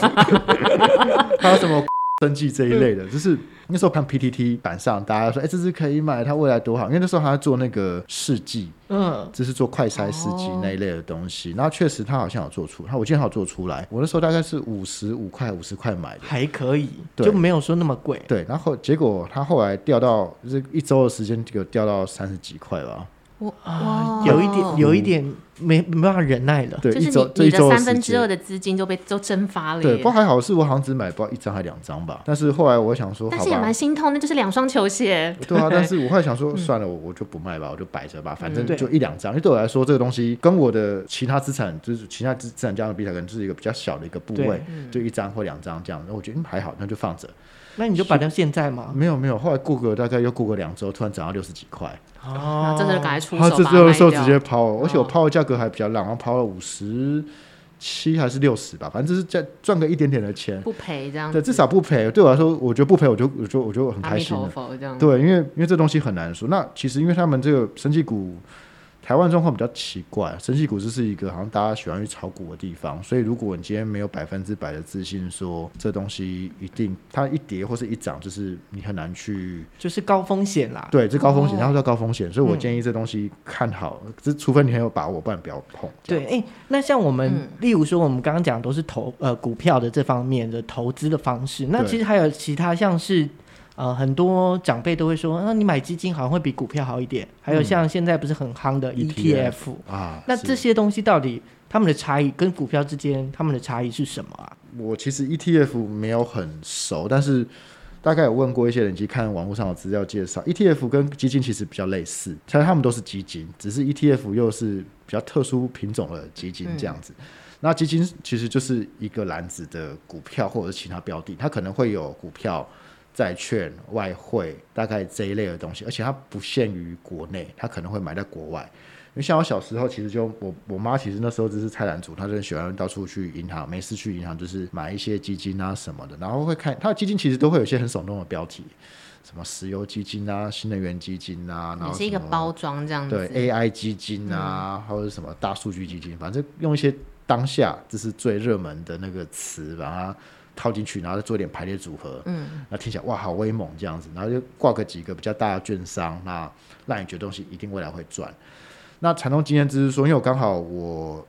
[1.40, 1.86] 还有什么
[2.24, 3.38] 生技这一类的，就是
[3.68, 6.88] 那时候看 PTT 板上，大家说，哎，这只可以买，它未来多好。
[6.88, 11.52] 因为那时候他在做那个试剂，嗯，就是做快筛试剂那一类的东西。
[11.52, 13.88] 然后确实他好像有做出，他我记得他有做出来。
[13.92, 18.20] 我那时候大概是五十五块五十块买的，还可以，就没有说那么贵。
[18.28, 23.06] 对，然后结果他后来掉到就是一周的时间，就掉到三十几块吧。
[23.42, 26.78] 哇，有一点，有一点没没办法忍耐了。
[26.82, 29.82] 对，就是你你的三分之二的资金就被都蒸发了。
[29.82, 32.22] 对，不过还好是我好像只买不到一张还两张吧。
[32.24, 35.36] 但是后来我想说，但是也蛮心痛，那就是两双球鞋。
[35.48, 39.32] 对啊， 但是我后来想说，算了，我我就不卖吧，我就摆着吧，反正就一两张。
[39.32, 46.04] 因为对我来说，这个东西跟我的其他资产，就是其他资资产加上比起来，可能就是一个比较小的一个部位，就一张或两张这样。
[46.08, 47.28] 那我觉得还好，那就放着。
[47.78, 48.92] 那你就摆到现在吗？
[48.94, 51.88] 没有没有，后来过个大概又过个两周，突然涨到六十几块。
[52.24, 53.64] 哦，这时候赶快出手把它卖掉。
[53.64, 57.24] 他这时候直接抛，而且我抛的价格还比较烂，然后抛了五十
[57.80, 61.32] 七还是六十吧，反正就是赚赚个一点点的钱，不赔这样。
[61.32, 62.12] 对，至少不赔。
[62.12, 64.50] 对我来说，我觉得不赔，我就我就我就很开心了。
[65.00, 66.48] 对，因为因为这东西很难说。
[66.50, 68.36] 那其实因为他们这个生技股。
[69.02, 80.88] 台湾状况比较奇怪，生技股市是一个好像大家喜欢去炒股的地方，所以如果你今天没有百分之百的自信说这东西一定它一跌或是一涨，就是你很难去，就是高风险啦。
[80.92, 85.90] 对，这高风险，它、哦、叫高风险，所以我建议这东西看好，这、嗯、除非你很有把握，不然不要碰。
[86.04, 93.28] 对，哎，那像我们，嗯、例如说我们刚刚讲都是投呃股票的这方面的投资的方式，那其实还有其他像是。
[93.82, 97.28] 呃，很多长辈都会说，那、啊、你买基金好像会比股票好一点。
[97.42, 104.56] 还有像现在不是很夯的 ETF、嗯、啊，那这些东西到底他们的差异跟股票之间他们的差异是什么啊？
[104.78, 107.44] 我其实 ETF 没有很熟，但是
[108.04, 117.16] 大概有问过一些人，去看网络上的资料介绍，ETF 跟基金其实比较类似，其实他们都是基金，只是 ETF 又是比较特殊品种的基金这样子。
[117.18, 117.26] 嗯、
[117.62, 122.70] 那基金其实就是一个篮子的股票或者是其他标的，它可能会有股票。
[123.14, 128.62] 债券、外汇，大概这一类的东西，而且它不限于国内，它可能会买在国外。
[129.14, 138.64] 因为像我小时候，其实就我我妈其实那时候就是菜篮族，她就很喜欢到处去银行，没事去银行就是买一些基金啊什么的，然后会看它的基金其实都会有一些很耸动的标题，
[139.26, 146.96] 什么石油基金啊、新能源基金啊，然后是一个包装这样子，对 AI 基金啊，或者什么大数据基金，反正用一些
[147.28, 150.16] 当下这是最热门的那个词把它。
[150.62, 156.48] 套进去，然后再做一点排列组合，嗯，那听起来哇，好威猛这样子，然后就挂个几个比较大的券商，那
[156.86, 158.32] 让你觉得东西一定未来会赚。
[159.00, 161.26] 那惨痛经验就是说，因为我刚好我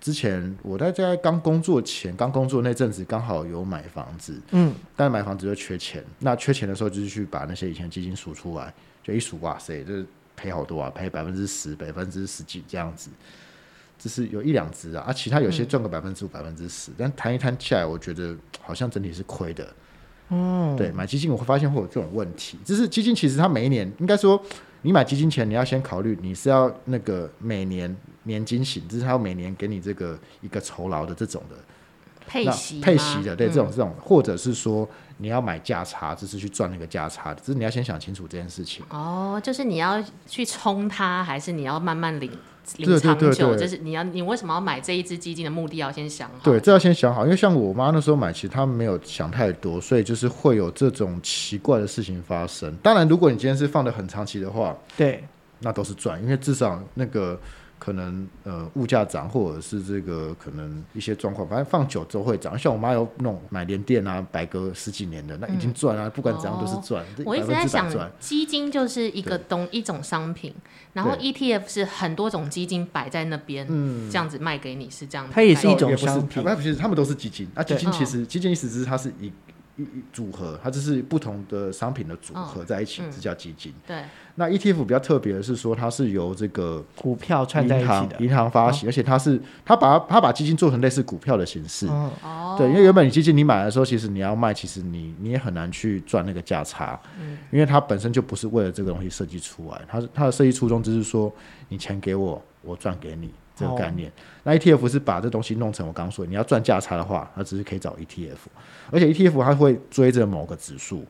[0.00, 8.74] 之前我在在刚工作前，刚工作那阵子刚好有买房子，嗯，但是买房子就缺钱，那缺钱的时候就是去把那些以前基金数出来，
[9.04, 13.10] 就一数，哇塞，就是赔好多啊，赔百分之十、百分之十几这样子。
[13.98, 19.66] 只是有一两只啊，啊，其他有些赚个百分之五、百分之十，但摊一摊起来，我觉得好像整体是亏的。
[20.28, 22.58] 嗯，对，买基金我会发现会有这种问题。
[22.64, 24.40] 就是基金其实它每一年，应该说
[24.82, 31.56] 你买基金前你要先考虑你是要那个每年年金型，就是它要每年给你这个一个酬劳的这种的
[32.26, 38.84] 配息配息的，对，这种这种，或者是说你要买价差，就是去赚那个价差的，就是你要先想清楚这件事情。
[38.90, 42.30] 哦，就是你要去冲它，还是你要慢慢领？
[42.78, 46.34] 对对对对，就是你要你为什么要买这一支基金的目的要先想好。
[46.42, 52.74] 对，这要先想好，因为像我妈那时候买，其实她没有想太多，所以就是会有这种奇怪的事情发生。
[52.82, 55.22] 当然，如果你今天是放的很长期的话，对，
[55.60, 57.38] 那都是赚，因为至少那个。
[57.78, 62.58] 可能呃物价涨，或者是这个可能一些状况，反正放久之后会涨。
[62.58, 67.04] 像我妈有那种买联电啊，摆个十几年的，那已经赚啊，嗯、不管怎样都是赚。
[67.04, 70.54] 哦、我一直在想，基金就是一个东一种商品，
[70.94, 75.32] 然后 ETF 是很多种基金摆在那边，嗯，这样子卖给你是这样子。
[75.34, 77.46] 它也是一种商品，其实，他们都是基金。
[77.54, 79.32] 啊，基金其实基金意思是它是一。
[79.76, 83.72] 一组合，它就是不同的商品的组合在一起，这、叫基金。
[83.86, 84.02] 对，
[84.36, 91.86] 那 ETF 比较特别的是说，它是由这个股票串在一起的银行发行，哦、而且它是它把它把基金做成类似股票的形式。
[91.88, 96.98] 哦，对，因为原本你基金你买的时候，其实你要卖，其实你你也很难去赚那个价差。
[97.20, 101.30] 嗯，因为它本身就不是为了这个东西设计出来，它它的设计初衷就是说，
[101.68, 103.30] 你钱给我，我赚给你。
[103.56, 108.36] 这个概念，那 ETF 是把这东西弄成我刚刚说，你要赚价差的话，它只是可以找 ETF，
[108.90, 111.06] 而且 ETF 它会追着某个指数，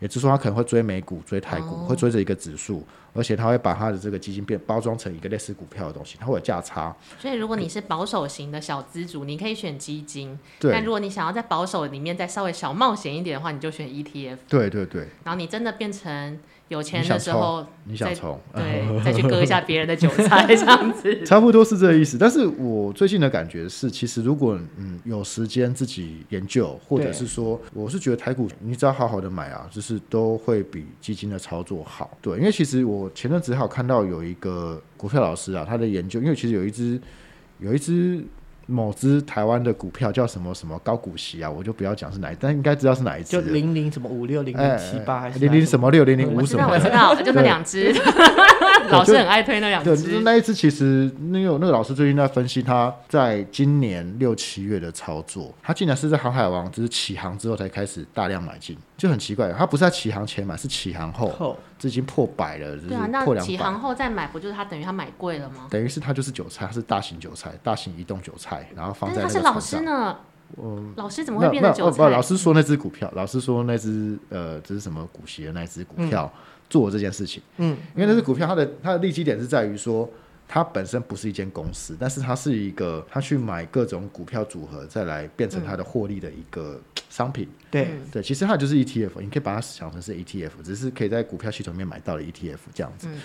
[0.00, 6.94] 也就是说它可能会追美股、追台股，会追着一个指数，而且它会把它的这个基金变包装成一个类似股票的东西，它会有价差。
[7.20, 14.38] 所以如果你是保守型的小资主，你可以选基金；但如果你想要在保守里面再稍微小冒险一点的话，你就选 ETF。
[14.48, 15.06] 对对对。
[15.22, 16.40] 然后你真的变成。
[16.68, 22.16] 有钱的时候，你想冲，对，再去割一下别人的韭菜， 这样子，差不多是这个意思。
[22.16, 32.16] 但是我最近的感觉是，其实如果嗯有时间自己研究，或者是说，我是觉得台股你只要好好的买啊，就是都会比基金的操作好。
[32.22, 37.00] 对，因为其实我前阵子好看到有一个股票老师啊，他的研究，因为其实有一只
[37.58, 38.24] 有一只。
[38.66, 43.30] 某只台湾的股票叫什么什么高股息啊，我就不要讲是哪一，但应该知道是哪一只。
[43.30, 46.68] 就零零什么五六零零七八还是零零什么六零零五什么？
[46.70, 47.92] 我知道，我知道，就那两只。
[48.90, 49.96] 老师很爱推那两只。
[49.96, 59.52] 对，那一只其实那个那个老师最近在分析他在今年六七月的操作，他竟然是在航海王就是起航之后才开始大量买进，就很奇怪。
[59.52, 62.76] 他不是在起航前买，是起航后，这已经破百了。
[62.76, 65.66] 对啊，那起航后再买，不就是他等于他买贵了吗？
[65.70, 68.68] 等于是他就是韭菜，他是大型韭菜，大型移动韭菜。
[68.76, 70.16] 然后放在那个但是他是老师呢？
[70.62, 71.96] 嗯，老师怎么会变成韭菜？
[71.96, 77.42] 不，老师说那只股票，老师说那只呃，这是什么股息的那只股票、嗯、做这件事情。
[77.56, 80.08] 嗯，因为那只股票，它的它的利基点是在于说，
[80.46, 87.48] 它本身不是一间公司，但是它是一个，它去买各种股票组合，再来变成它的获利的一个商品。
[87.48, 93.08] 嗯、对对，其实它就是 ETF，你可以把它想成是 ETF，只是可以在股票系统里面买到的 ETF 这样子。
[93.10, 93.20] 嗯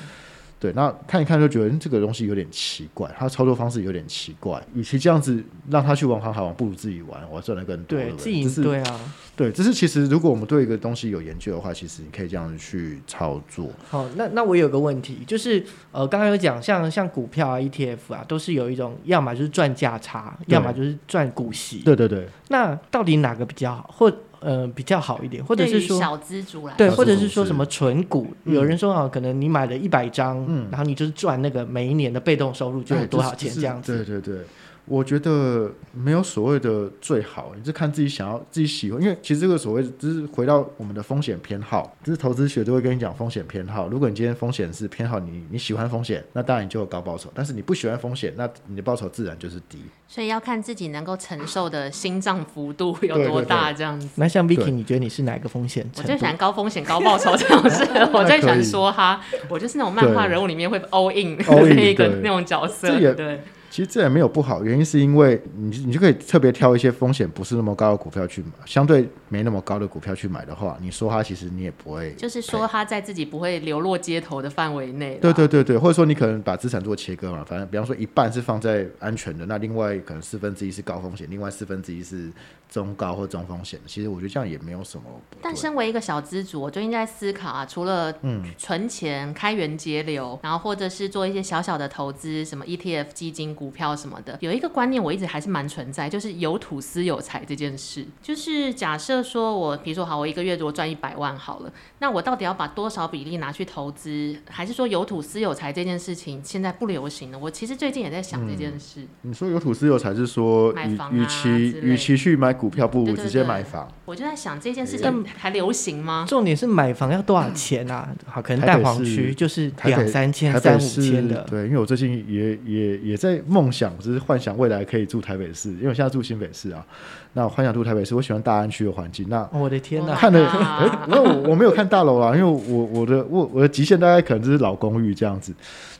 [0.59, 4.61] 对，那看一看就觉得这个东西有点奇怪，它操作方式有点奇怪。
[4.73, 7.97] 与其这样子让他去玩航海王，不如自己玩，我赚的更多。
[7.97, 8.99] 对，自己是对啊，
[9.37, 13.69] 对，只是其实如果我们对一个东西有研究的话，其实你可以这样子去操作。
[13.87, 21.79] 好，那那我有个问题，就是呃，刚刚有讲像像股票啊、ETF 啊，都是有一种，要么就是赚价差，要么就是赚股息。
[21.85, 22.27] 对对对。
[22.49, 23.89] 那到底哪个比较好？
[23.97, 28.27] 或呃，比较好一点，或者是说小资族来对，或者是说什么存股？
[28.45, 34.03] 嗯、有人说啊，可能你买了一百张，嗯，然后你就是赚那个每一年的被动收入就有多少钱这样子。
[34.03, 34.45] 对对对。
[34.89, 38.99] 我觉得没有所谓的最好，你是看自己想要、自己喜欢。
[38.99, 43.87] 因为其实这个所谓，就是回到我们的风险偏好，就是投资学都会跟你讲风险偏好。
[43.87, 49.77] 如果你今天风险是偏好你，你喜欢风险，那当然你就有高报酬；但是你不喜欢风险，那你的报酬自然就是低。
[50.07, 54.09] 所以要看自己能够承受的心脏幅度有多大，这样子。
[54.15, 55.87] 那像 Vicky，你觉得你是哪个风险？
[55.97, 57.85] 我最喜欢高风险高报酬这种事。
[58.11, 61.37] 我最喜欢说哈，我就是那种漫画人物里面会 all in
[61.75, 62.89] 那一个那种角色。
[63.13, 63.39] 对。
[63.69, 75.19] 其实这也没有不好，原因是因为你你就可以特别挑一些风险不是那么高的股票去买，相对没那么高的股票去买的话，你说它其实你也不会，就是说它在自己不会流落街头的范围内。
[75.21, 82.31] 对对对对，或者说你可能把资产做切割嘛，反正比方说一半是放在安全的，那另外可能四分之一是高风险，另外四分之一是
[82.69, 83.79] 中高或中风险。
[83.85, 85.03] 其实我觉得这样也没有什么。
[85.43, 93.55] 但身为一个小资主，我就应该思考啊，除了嗯存钱、开源节流，然后或者是做一些小小的投资，什么 ETF 基金。
[93.59, 98.05] 股票什么的，有一个观念我一直还是蛮存在，就是有土司有财这件事。
[98.21, 104.35] 就是假设说我，比如说好，我一个月如果赚一百万好了，那我到底要把多少比例拿去投资？
[104.49, 107.39] 还是说有土司有财这件事情现在不流行了？
[107.39, 109.01] 我其实最近也在想这件事。
[109.01, 111.49] 嗯、你说有土司有财是说，买房啊，与其
[111.81, 113.87] 与其去买股票，不如直接买房。
[114.05, 116.25] 我就在想这件事情还流行吗？
[116.27, 118.09] 重点是买房要多少钱啊？
[118.25, 121.45] 好，可能蛋黄区就是两三千、三五千的。
[121.49, 123.41] 对，因为我最近也也也在。
[123.49, 126.85] 梦想只是幻想未来可以住台北市，因为我现在住新北市啊。
[127.33, 129.27] 那我幻想住台北市，我喜欢大安区的环境。
[129.29, 135.53] 那我的天哪，看了， 哎，那我我没有看大楼啊，因为我我的我我的极限大概可能就是老公寓这样子。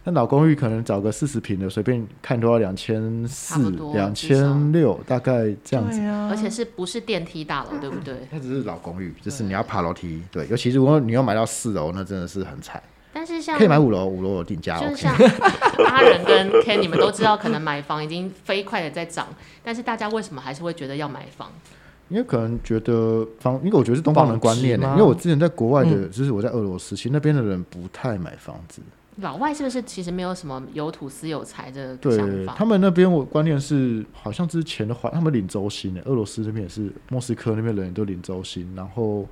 [0.06, 6.00] 那老公寓可能找个四十平的，随便看都要两千四、两千六，大概这样子。
[6.02, 8.16] 而且是不是电梯大楼，对不对？
[8.32, 10.24] 它只是老公寓，就是你要爬楼梯。
[10.32, 12.82] 对，尤其如果你要买到四楼，那真的是很惨。
[13.20, 14.80] 但是像可以买五楼，五楼有定价。
[14.80, 15.14] 就是像
[15.86, 19.28] 阿仁跟 Ken，你们都知道，可能买房已经飞快的在涨，
[19.62, 21.52] 但是大家为什么还是会觉得要买房？
[22.08, 24.80] 因为可能觉得房，因为我觉得是东方人观念。
[24.80, 28.82] 因为我之前在国外的，嗯、就是我在俄罗斯，其实那边的人不太买房子。
[29.18, 32.26] 老外是不是其实没有什么有土私有财的想法？
[32.26, 36.00] 对，他们那边我观念是，好像之前的话，他们领周薪的。
[36.04, 39.28] 俄罗斯那边也是，莫斯科那边人也都领周薪，然后。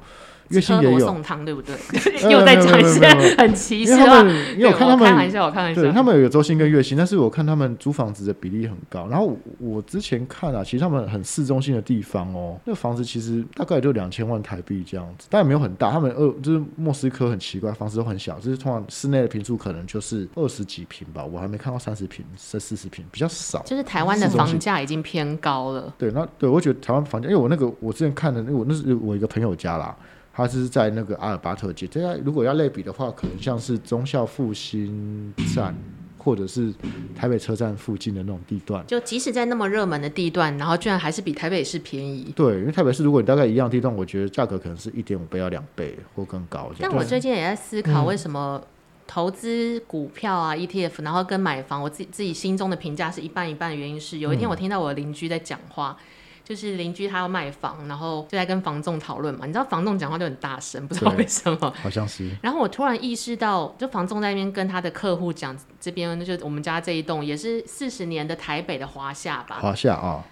[0.50, 1.76] 月薪也有送汤，对不对？
[2.32, 4.22] 又在讲一些很歧视的话。
[4.56, 5.82] 因为我看他们，开玩笑，我开玩笑。
[5.82, 9.08] 对，他们有个周薪跟月薪，但是我看他们租房子的比例很高。
[9.08, 15.91] 然后我之前看啊，其实他们很市中心的地方哦，那个房子其实大概也就两千万台币这样子，但也没有很大。
[15.91, 23.62] 他们二就是莫斯科很奇怪，房子都很小，就是通常室内的平数可能就是二十几平吧，我还没看到三十平、三四十平，比较少。
[23.66, 25.93] 就是台湾的房价已经偏高了。
[25.98, 29.95] 对，那对我觉得台湾房价，因为我那个我之前看的，因为我那是我一个朋友家啦。
[30.38, 35.76] 它是在那个阿尔巴特街，这如果要类比的话，可能像是忠孝复兴站，
[36.16, 36.72] 或者是
[37.16, 38.86] 台北车站附近的那种地段。
[38.86, 42.32] 就即使在那么热门的地段，然后居然还是比台北市便宜。
[42.36, 46.70] 对，因为台北市如果你大概一样地段，我觉得价格可能是一点五倍到两倍或更高。
[46.80, 48.62] 但我最近也在思考，为什么
[49.08, 55.98] 投资股票啊、嗯、ETF，然后跟买房，我自己自己心中的评价是一半一半的原因是，有一天我听到我的邻居在讲话。
[56.00, 56.04] 嗯
[56.48, 59.45] 就是邻居他要卖房，然后就在跟房仲讨论嘛。
[59.45, 61.74] 你知道房仲讲话就很大声，不知道为什么。
[61.84, 62.32] 好像是。
[62.41, 69.58] 然后我突然意识到，就房仲在那边跟他的客户讲，这边就我们家这一栋也是四十年的台北的华夏吧。
[69.60, 70.24] 华夏啊。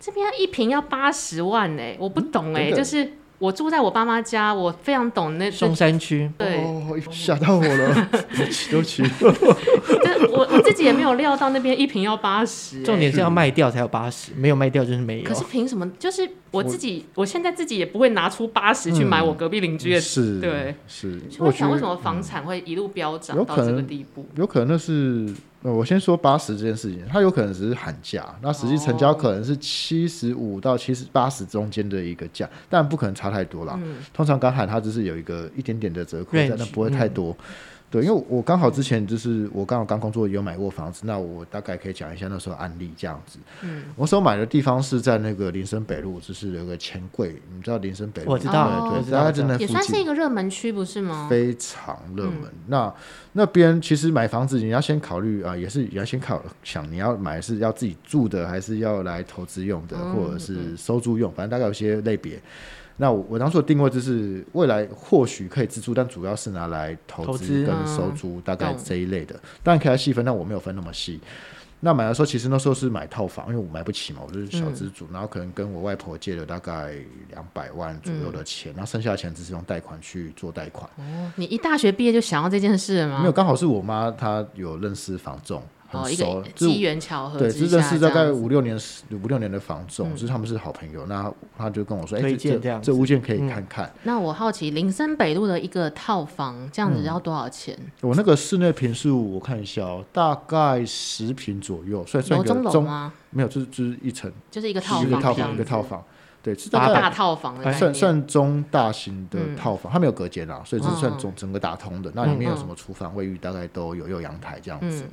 [0.00, 3.12] 这边一平要八十万哎、欸，我不懂哎、就是。
[3.42, 6.30] 我住在我爸妈家，我非常懂那松山区。
[6.38, 6.64] 对，
[7.10, 8.08] 吓、哦、到我了，
[8.70, 9.02] 对不起，
[10.30, 12.84] 我我自己也没有料到那边一瓶要八十、欸。
[12.84, 15.24] 重点是要卖掉才有八十，没有卖掉就是没有。
[15.24, 15.84] 可是凭什么？
[15.98, 20.00] 就是我自己，我，我现在自己也不会拿出八十去买我隔壁邻居的。
[20.00, 21.20] 是，对，是。
[21.40, 24.24] 我想为什么房产会一路飙涨到这个地步？
[24.36, 25.28] 有可能那是。
[25.62, 33.78] 那我先说八十这件事情，它有可能只是喊价，那实际成交可能是七十五到七十八十中间的一个价，但不可能差太多啦。
[33.82, 37.30] 嗯、通常刚喊它只是有一个一点点的折扣在，但不会太多。
[37.38, 37.44] 嗯、
[37.92, 43.38] 对，因为我刚好之前就是我刚好刚工作有买过房子，那我大概可以讲一下那时候案例这样子。
[43.60, 48.32] 嗯，我所买的地方是在那个林森北路，就是有个钱柜，你知道林森北路？
[48.32, 51.26] 我知道，对，大概真的也算是一个热门区，不是吗？
[51.28, 52.44] 非常热门。
[52.44, 52.94] 嗯、那
[53.32, 62.40] 那边其实买房子你要先考虑啊、呃，也是你要先考想你要买是要自己住的，还是要来投资用的，嗯、或者是收租用，反正大概有些类别。
[63.02, 69.34] 那我我当初的定位就是未来或许可以自住，但主要是拿来投资跟收租，大概这一类的。
[69.60, 71.20] 当然可以细分，但我没有分那么细。
[71.80, 76.94] 那买的时候，其实那时候是买套房，因为我买不起嘛，我就是小资族，然后可能跟我外婆借了大概
[77.30, 80.88] 两百万左右的钱，然后剩下的钱只是用贷款去做贷款。
[80.98, 83.18] 哦，你一大学毕业就想要这件事了吗？
[83.18, 85.60] 没有，刚好是我妈她有认识房仲。
[85.92, 88.78] 哦，一个机缘巧合，对，这认识大概五六年，
[89.10, 91.06] 五六年的房仲，就是他们是好朋友。
[91.06, 93.92] 那他就跟我说，哎，这这这物件可以看看。
[94.04, 97.78] 那我好奇，林森北路的一个套房，这样子要多少钱？
[98.00, 103.12] 我那个室内平数，我看一下哦，大概十平左右，算算一个中吗？
[103.30, 106.04] 没有，就是就是一层，就是一个套房，一个套房，一个套房，
[106.42, 112.10] 对，大大套房，算算中大型的套房，它没有隔间啊，所以是算整整个打通的。
[112.14, 115.04] 那里面有什么厨房、卫浴，大概都有，有阳台这样子。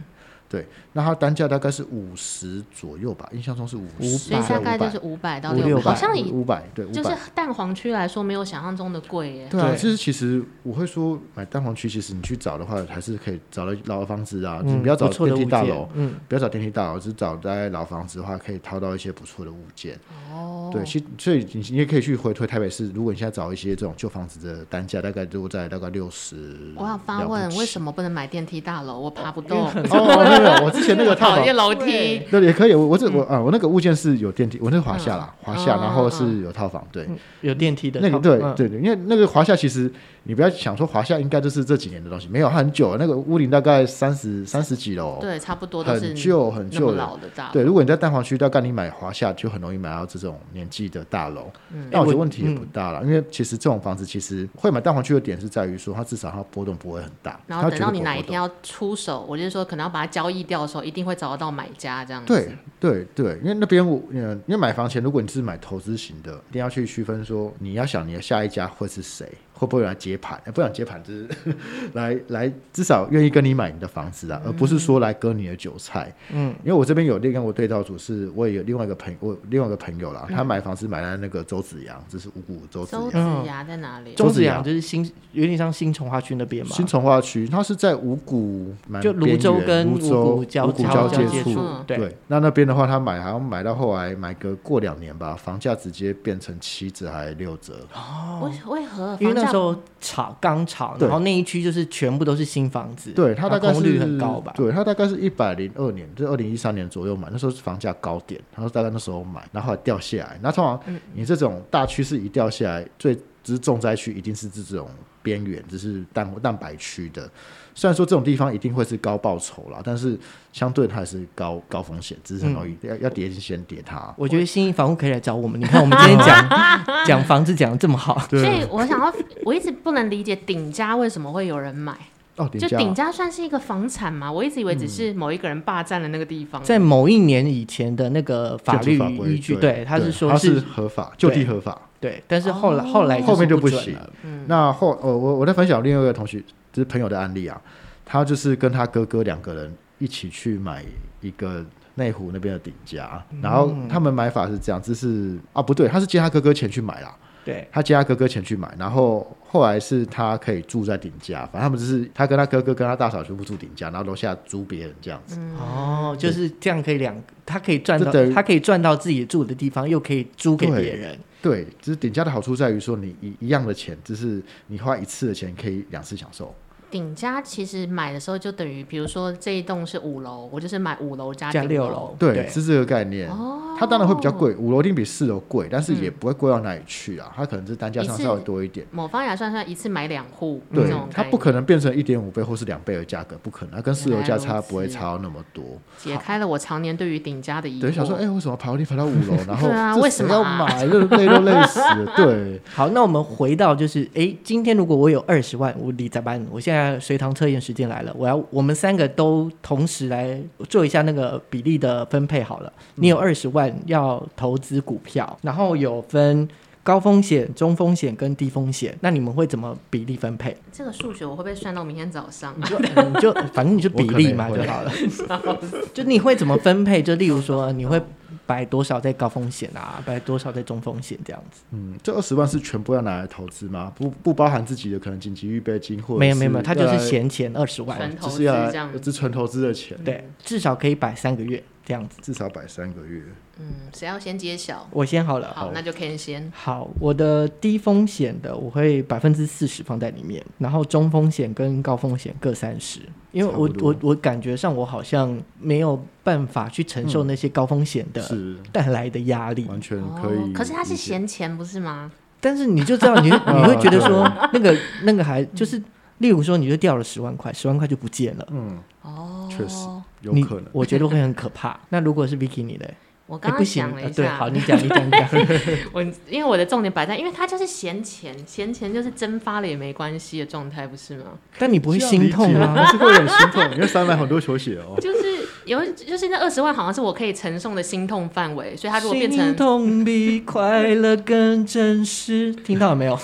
[0.49, 9.47] 对，那它单价大概是五十左右吧，印象中是五十，所以大概就是五百到六百，好像以五百对，就是蛋黄区来说，没有想象中的贵耶。
[9.51, 19.99] 对啊，就是其实我会说买蛋黄区，其实你去找的话，还是可以找到老房子啊，你不要找电梯大楼，嗯，不要找电梯大楼，只找在老房子的话，可以淘到一些不错的物件。
[20.33, 26.73] 哦，对，其所以你你也可以去回推台北市，如果你现在找一些这种旧房子的单价，大概都在大概六十。
[26.75, 28.99] 我想发问，为什么不能买电梯大楼？
[28.99, 29.69] 我爬不动。
[30.63, 32.73] 我之前那个套房，楼梯，对，也可以。
[32.73, 37.07] 我我这我啊，我那个物件是有电梯，我那个华夏啦，华夏，然后是有套房，对，
[37.41, 37.99] 有电梯的。
[37.99, 39.91] 那个对对对，因为那个华夏其实
[40.23, 47.49] 你不要想说华夏应该就是这几年的东西，没有，它很久，那个屋顶大概三十三十几楼，对，差不多很旧很旧老的大。
[47.51, 51.51] 对，如果你在蛋黄区，大概你买华夏就很容易买到这种年纪的大楼。
[51.91, 57.39] 那我觉得问题也不大了，因为其实这种房子其实会买蛋黄区的点是在于说，它至少它波动不会很大。
[57.47, 62.33] 然后等到你哪一天要出手，我就是说可能要把它交易掉的时候，一定会找得到买家这样子。
[62.33, 69.31] 对对对，因为那边我，因为买房前如果你是买投资型的，一定要去区分说，你要想你的下一家会是谁。
[69.59, 70.41] 会不会来接盘？
[70.53, 71.27] 不想接盘，就是
[71.91, 76.11] 来来，至少愿意跟你买你的房子啊，而不是说来割你的韭菜。
[76.31, 83.03] 嗯，因为我这边有另外一个对照组，是我也有另外一个朋友，我另外一个朋友啦，他买房子买在那个周子阳，这是五股周子阳。
[83.03, 84.13] 周子阳在哪里？
[84.15, 85.03] 周子阳就是新，
[85.33, 86.71] 有点像新从化区那边嘛。
[86.73, 89.97] 新从化区，它是在五股，就泸州跟五
[90.35, 91.59] 股交交界处。
[91.85, 97.85] 对，那那边的话，他买好像买到后来买个过两年吧，房价直接变成七折还六折。
[97.93, 99.17] 哦，为为何？
[99.19, 100.35] 因为那时候炒。
[100.39, 104.53] 刚炒，然后那一区就是全部都是新房子，对，它大概是空率很高吧？
[104.55, 110.39] 对，它大概是一百零二年，就二零一三年左右买，那时候是房价高点，他说大概那时候买，然后后来掉下来。
[110.41, 110.79] 那通常
[111.13, 114.87] 你这种大趋势一掉下来，最只是重灾区一定是这种
[115.21, 117.29] 边缘，只是蛋蛋白区的。
[117.75, 120.17] 虽然说这种地方一定会是高报酬啦，但是
[120.51, 124.13] 相对它也是高高风险，只是很容易要要跌就先跌它。
[124.17, 126.49] 我觉得信义房屋可以来找我们，你看我们今天讲
[127.05, 129.13] 讲房子讲的这么好，所以我想要，
[129.43, 131.95] 我一直不能理解顶家为什么会有人买。
[132.35, 134.31] 哦，就顶家算是一个房产吗？
[134.31, 136.63] 我一直以为只是某一个人霸占了那个地方。
[136.63, 138.97] 在某一年以前的那个法律
[139.27, 141.77] 依据，对，他是说是合法，就地合法。
[141.99, 144.09] 对，但是后来后来后面就不行了。
[144.47, 146.41] 那后呃我我在分享另外一个同学。
[146.71, 147.61] 就是朋友的案例啊，
[148.05, 150.83] 他就是跟他哥哥两个人一起去买
[151.21, 151.65] 一个
[151.95, 157.15] 内湖那边的顶家，然后他们买法是这样，就是啊不对，他是借他哥哥钱去买啦，
[157.49, 165.39] 对，他借他哥哥钱去买，然后后来是他可以住在顶家，反正他们就是他跟他哥哥跟他大嫂全部住顶家，然后楼下租别人这样子。
[165.57, 171.17] 哦，就是这样可以两，他可以赚到，他可以赚到自己住的地方，又可以租给别人。
[171.41, 176.53] 对，就是顶家的好处在于说，你一一样的钱，就是你花一次的钱可以两次享受。
[176.91, 183.29] 顶家其实买的时候就等于，比如说这一栋是五楼，我就是买五楼加加六楼，对，是这个概念。
[183.29, 187.31] 哦，它当然会比较贵，五楼一定比四楼贵，但是也不会贵到哪里去啊。
[187.35, 188.85] 它可能是单价上稍微多一点。
[188.91, 195.63] 某方来算算，一次买两户，对，它不可能变成一点五倍或是两倍的价格，不可能，它跟四楼价差不会差到那么多。
[195.97, 197.81] 解开了我常年对于顶家的疑惑。
[197.81, 199.35] 对，想说，哎、欸，为什么爬楼梯爬到五楼？
[199.47, 200.83] 然后对啊，为什么要买？
[200.85, 202.13] 累都累死了。
[202.15, 207.59] 对， 好，那我们回到就是，哎、欸，今天如果我有二十万，我理财班，我现在随堂测验。
[207.59, 212.71] 时间来了，我要我们三个都同时来做一下那个比例的分配好了。
[212.95, 216.47] 你有二十万要投资股票，然后有分
[216.81, 220.55] 高风险、中风险跟低风险，那你们会怎么比例分配？
[220.71, 222.55] 这个数学我会不会算到明天早上？
[222.57, 224.91] 你就你就反正你就比例嘛就好了。
[225.93, 227.03] 就你会怎么分配？
[227.03, 228.01] 就例如说你会。
[228.49, 230.01] 摆多少在高风险啊？
[230.03, 231.61] 摆多少在中风险这样子？
[231.69, 233.93] 嗯，这二十万是全部要拿来投资吗？
[233.95, 239.95] 不不包含自己的可能紧急预备金或者没有没有没有，它就是闲钱二十万，只是要只纯投资的钱。
[240.03, 243.23] 对，至少可以摆三个月这样子，至少摆三个月。
[243.57, 244.87] 嗯，谁要先揭晓？
[244.91, 245.51] 我先好了。
[245.55, 246.53] 好，那就 Ken 先。
[246.55, 252.99] 好，我的低风险的我会百分之四十放在里面，然后中风险跟高风险各三十，
[253.31, 258.23] 因为我我我感觉上我好像没有办法去承受那些高风险的
[258.71, 260.51] 带来的压力，完全可以、哦。
[260.53, 262.11] 可是他是闲钱不是吗？
[262.39, 264.23] 但是你就知道你，你 你会觉得说
[264.53, 265.81] 那个那个还就是，
[266.19, 268.47] 例如说你就掉了十万块，十万块就不见了。
[268.51, 269.87] 嗯，哦，确实
[270.21, 270.65] 有可能。
[270.71, 271.77] 我觉得会很可怕。
[271.89, 272.93] 那如果是 Vicky 你嘞？
[273.25, 275.29] 我刚刚想了一下，欸、对，好，你讲，你讲，你讲。
[275.93, 281.25] 我因为我的重点摆在，因为他就是闲钱，闲钱就是蒸发了也没关系的状态，不是吗？
[281.59, 282.73] 但你不会心痛吗？
[282.75, 284.99] 还是会有心痛，因为三百很多球鞋哦。
[284.99, 293.15] 就是有，就是那二十万好像是我可以承受的心痛范围，所以它如果变成心痛比快乐更真实，听到了没有？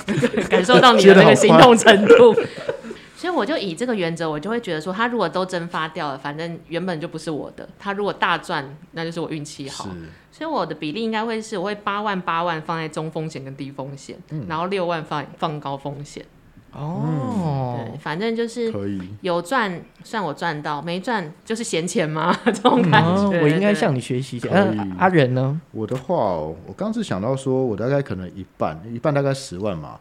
[0.47, 2.35] 感受到你的那个心痛程度。
[3.15, 7.67] 所以我就以这个原则，我就会觉得说，他如果都蒸发掉了，反正原本就不是我的。
[7.79, 9.87] 他如果大赚，那就是我运气好。
[10.31, 16.25] 所以我的比例应该会是，我会八万八万放在中风险跟低风险，嗯、然后六万放放高风险。
[16.73, 23.37] 哦，对，反正就是可以有赚算我赚到，没赚就是闲钱嘛， 这种感觉。
[23.37, 24.49] 嗯、我应该向你学习一下。
[24.97, 25.61] 阿仁呢？
[25.71, 29.97] 我的话，我刚是想到说，我大概可能一半，一半大概十万嘛。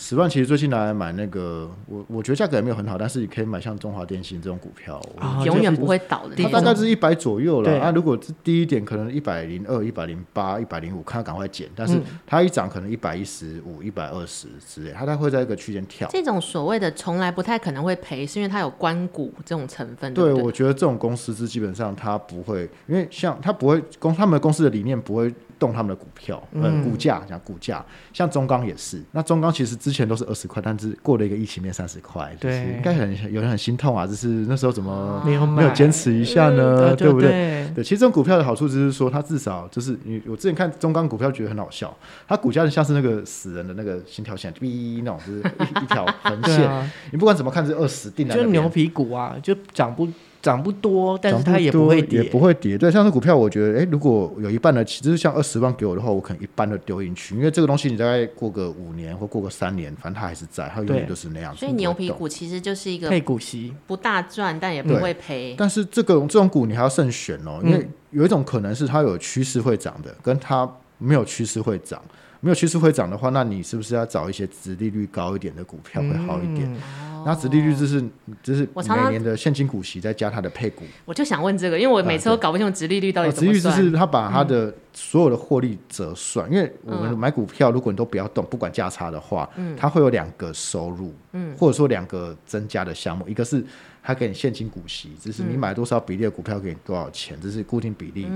[0.00, 6.36] 十万其实最近拿来买那个，我我觉得价格也没有很好，但是你可以买像中华电信这种股票，哦、永远不会倒的。
[6.36, 11.68] 它大概是一百左右了，啊，如果是低一点，可能一百零二、一百零八、一百零五，看它赶快减。
[11.74, 16.08] 但是它一涨可能一百一十五、一百二十之类，它它会在一个区间跳。
[16.12, 20.14] 这种所谓的从来不太可能会赔，是因为它有关股这种成分。
[20.14, 25.34] 对，对对，我觉得这种公司是基本上它不会，因为像它不会公他们公司的理念不会。
[25.58, 29.02] 动他们的股票，嗯，股价讲股价，像中钢也是。
[29.12, 34.06] 那中钢其实之前都是二十块，但是过了一个疫情变三十块，就是应该很有人很心痛啊。
[34.06, 36.94] 就是那时候怎么没有没有坚持一下呢？
[36.96, 37.68] 对不对？
[37.74, 41.96] 对，其实这种股票的好处就是说，它至少就是你我之前看中钢股票觉得很好笑，
[42.26, 46.90] 它股价就像是那个死人的那个心跳线，哔那种，就是一一条横线。
[47.12, 50.08] 你不管怎么看，是二十定的，就牛皮股啊，就涨不。
[50.40, 52.78] 涨不多，但是它也不会跌，也不会跌。
[52.78, 61.54] 对，像是股票，我觉得，哎、欸，如果有一半的，其实像二十万给我的话，我可能一半都丢进去，因为这个东西你大概过个五年或过个三年，反正它还是在，它永远都是那样。
[61.56, 65.54] 所以牛皮股其实就是一个配股息，不大赚，但也不会赔。
[65.58, 72.00] 但是这个这种股你还要慎选哦，因为有一种可能是它有趋势会涨的，跟它没有趋势会涨。
[72.40, 76.72] 没有趋势会涨的话，那你是不是要找一些值利率高一点的股票会好一点？
[76.72, 78.02] 嗯、那殖利率就是
[78.42, 80.84] 就是每年的现金股息再加它的配股。
[81.04, 83.62] 我就想问这个，因为我每次都搞不清楚殖利率到底怎么算。
[83.62, 93.64] 殖利率就是他把他的所有的获利折算，嗯、因为我们买股票，如果你都不要动，不管价差的话，嗯，它会有两个收入，嗯，或者说两个增加的项目，一个是。
[94.08, 98.26] 他给你现金股息，就是你买多少比例的股票给你多少钱，这是固定比例，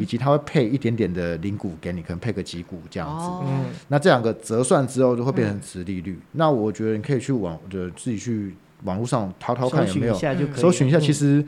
[0.00, 3.44] 以及他会配一点点的零股给你，可能配个几股这样子。
[3.88, 6.16] 那这两个折算之后就会变成值利率。
[6.30, 8.54] 那我觉得你可以去网，就自己去
[8.84, 10.14] 网络上淘淘看有没有，
[10.54, 11.00] 搜寻一下。
[11.00, 11.44] 其实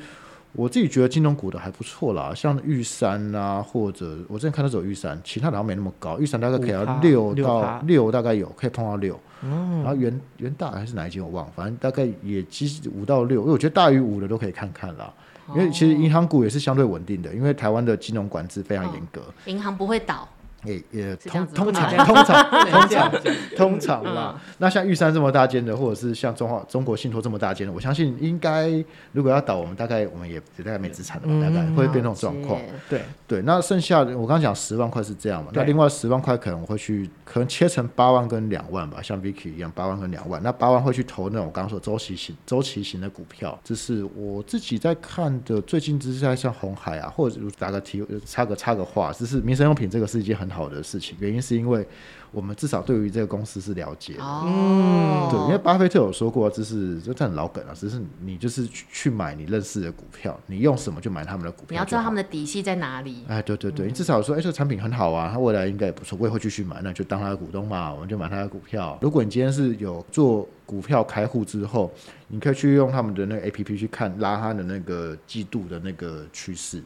[0.52, 6.18] 我自己觉得金融股的还不错啦，像玉山啊，或者我之前看到只有玉山，其他的好像没那么高。
[6.18, 9.18] 玉山大概可以要六到六，大概有可以碰到六。
[9.42, 15.12] 嗯，然后元元大还是哪一间我忘了，反正大概也其实五到六，因为我觉得大于五的都可以看看啦。
[15.50, 20.28] 因为其实银行股也是相对稳定的，因为台湾的金融管制非常严格，银行不会倒。
[20.64, 23.12] 也也通通常通常 通常
[23.56, 28.68] 通常嘛，那像玉山这么大间的，或者是像中华中国信托这么大间的，我相信应该
[29.12, 32.60] 如果要倒，我们大概我们也大概没资产的嘛，大概会变这种状况。
[32.88, 33.02] 对。
[33.26, 51.86] 对，那剩下的我刚刚讲十万块是这样嘛，那另外十万块可能我会去可能切成八万跟两万吧，像 Vicky 一样八万跟两万，那八万会去投那种我刚刚说周期型周期型的股票，这是我自己在看的，最近只是在像红海啊，或者打个题插个插个话，只是民生用品这个是一件很好的事情，原因是因为
[52.30, 63.24] 我们至少对于这个公司是了解的，哦，对，因为巴菲特有说过，这是这很老梗啊，只是你就是去去买你认识的股票，你用什么就买他们的股票，你要知道他们的底细在哪里。
[63.28, 68.98] 哎，对对对，你至少说，哎，这个产品很好啊，他未来应该也不错，我也会继续买，那就当他的股东嘛，我们就买他的股票。
[69.00, 71.90] 如果你今天是有做股票开户之后，
[72.28, 76.82] 你可以去用他们的那个 APP 去看拉他的那个季度的那个趋势。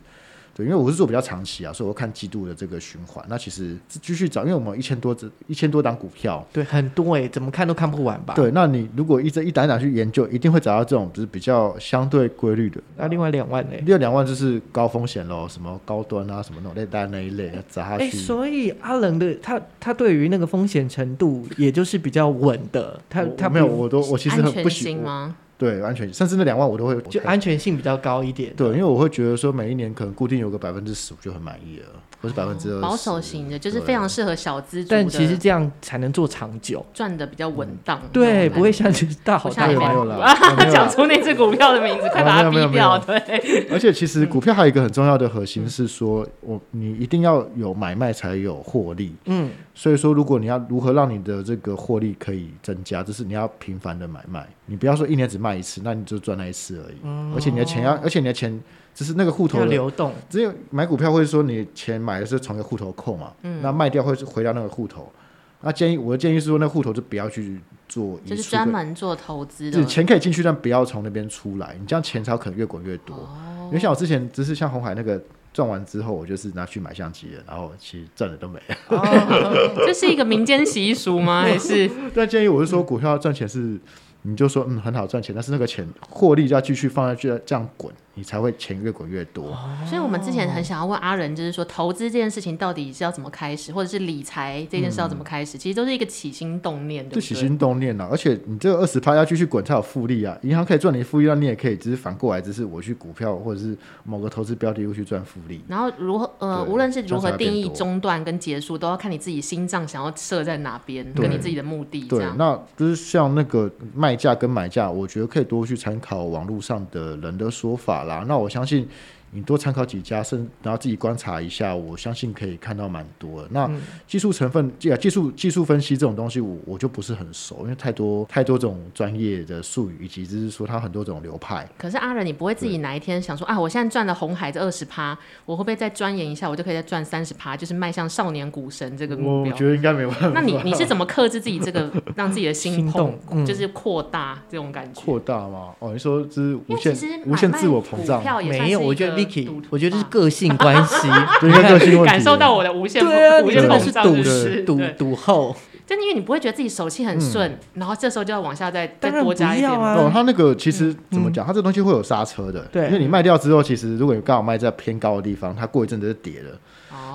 [0.55, 3.25] 对，因为我是做比较长期啊，所以我看季度的这个循环。
[3.29, 8.35] 那其实继续找，因为我们一千多只、一千多档股票，对，很多哎、欸，怎么看都看不完吧？
[8.35, 12.81] 对，那你如果一直一档一档去研究，一定会找到这种就是比较相对规律的。
[12.97, 13.77] 那另外两万呢？
[13.85, 18.05] 另外两万就是高风险喽，什么高端啊，什么那种类单那一类砸下去。
[18.05, 23.01] 哎、欸，所以阿冷的他他对于那个风险程度，也就是比较稳的。
[23.09, 25.35] 他他没有，我都我其实很不喜欢。
[25.63, 28.53] 对，安全甚至那两万我都会，就安全性比较高一点。
[28.57, 31.87] 对，因为我会觉得说每一年可能固定有个百分之十，我就很满意了，
[32.21, 32.81] 不是百分之二。
[32.81, 34.85] 保守型的，就是非常适合小资。
[34.85, 38.03] 但其实这样才能做长久，赚的比较稳当。
[38.13, 39.75] 对，不会像就是大好大坏。
[39.77, 40.27] 没有了，
[40.73, 42.99] 讲出那只股票的名字，快把它毙掉。
[42.99, 43.69] 对。
[43.71, 49.15] 而且其实股票还有一个很重要的核心是说，我你一定要有买卖才有获利。
[49.27, 49.49] 嗯。
[49.75, 56.97] 所以说，如果你要如何让你的这个获利可以增加，就是你要频繁的买卖，你不要说一年只卖一次，那你就赚那一次而已。
[57.03, 58.59] 嗯、而且你的钱要，而且你的钱
[58.95, 60.15] 只是那个户头的流动。
[60.31, 65.13] 只有买股票会说你钱买的是从一个户头扣嘛，嗯、那卖掉会回到那个户头。
[65.61, 69.73] 那建议我的建议是说，那户头就不要去做，就是专门做投资的。
[69.73, 73.15] 就是钱可以进去，但不要从那边出来，你这样钱才可能越滚越多。
[73.15, 75.23] 哦、因为像我之前只是像红海那个。
[75.55, 78.77] 赚完之后，我就是拿去买相机了，然后其实赚的都没了。
[78.89, 81.43] 哦，这是一个民间习俗吗？
[81.43, 81.91] 还是？
[82.17, 83.79] 但建议我是说，股票赚钱是。
[84.23, 89.47] 你就说嗯，很好赚钱，但是那个钱获利就要继续放下去，这样滚，你才会钱越滚越多。
[89.47, 95.57] 哦、所以，我们之前很想要问阿仁，就是说投资这件事情到底是要怎么开始，或者是理财这件事要怎么开始？
[95.57, 97.15] 嗯、其实都是一个起心动念的。
[97.15, 100.39] 就起心动念了，而且你这个二十趴要继续滚才有复利啊！
[100.43, 105.63] 银行可以赚你复利，那你也可以，只是反过来，只是我去股票或者是某个投资标的又去赚复利。
[105.67, 112.03] 然后如何呃，无论是如何定义中断跟结束，都要看你自己心脏想要设在哪边，跟你自己的目的。
[112.09, 114.83] 对，那就是像那个卖价跟买价。
[114.93, 118.89] 我觉得可以多去参考网络上的人的说法那我相信。
[119.35, 123.49] 你多参考几家，甚然后自己观察一下，我相信可以看到蛮多的。
[123.51, 123.71] 那
[124.07, 131.69] 技术成分，技技术技术分析这种东西我，我我就不是很熟，因为太多太多种专业的术语，以及就是说它很多种流派。
[131.79, 135.17] 可是阿仁，你不会自己哪一天想说啊，我现在赚了红海这二十趴，
[135.47, 139.53] 我会不会再钻研一下，我就可以再赚三十趴，就是迈向少年股神这个目标？
[139.53, 140.31] 我觉得应该没办法。
[140.35, 145.01] 那你你是怎么克制自己这个，让自己的心， 心动，嗯、就是扩大这种感觉？
[145.01, 145.75] 扩大吗？
[145.79, 146.95] 哦，你说就是无限
[147.27, 148.23] 无限自我膨胀？
[148.45, 150.03] 没有，我觉得 Vicky，我觉得是。
[150.13, 151.09] 个性关系，
[152.05, 155.57] 感受到我的无限，对啊，无限是赌是赌赌后，
[155.87, 161.47] 真的，因为你不会觉得自己手气很顺，然后这时候就要往下再再多加一点哦，他那个其实怎么讲？
[161.47, 166.51] 他这东西会有刹车的，对，因为你卖掉之后，其实如果你刚好卖在偏高的地方，它过一阵子就跌了。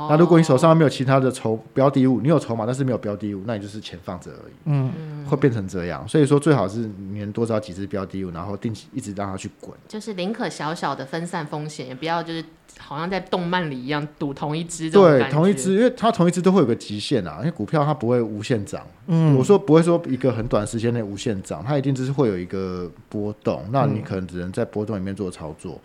[0.09, 4.53] 那如果你手上没有其他的筹标的物，你有筹码但是没有标的物，那你就是钱放着而已。
[4.65, 6.07] 嗯，会变成这样。
[6.07, 9.73] 所以说最好是你能多找几只标的物，然后定期一直让它去滚。
[9.87, 12.43] 就是宁可小小的分散风险，也不要就是
[12.79, 14.89] 好像在动漫里一样赌同一只。
[14.89, 17.37] 对，同一只，因为它同一只都会有个极限啊。
[17.39, 18.85] 因为股票它不会无限涨。
[19.07, 23.65] 嗯，我说不会说一个很短时间内无限涨，它一定就是会有一个波动。
[23.71, 25.79] 那你可能只能在波动里面做操作。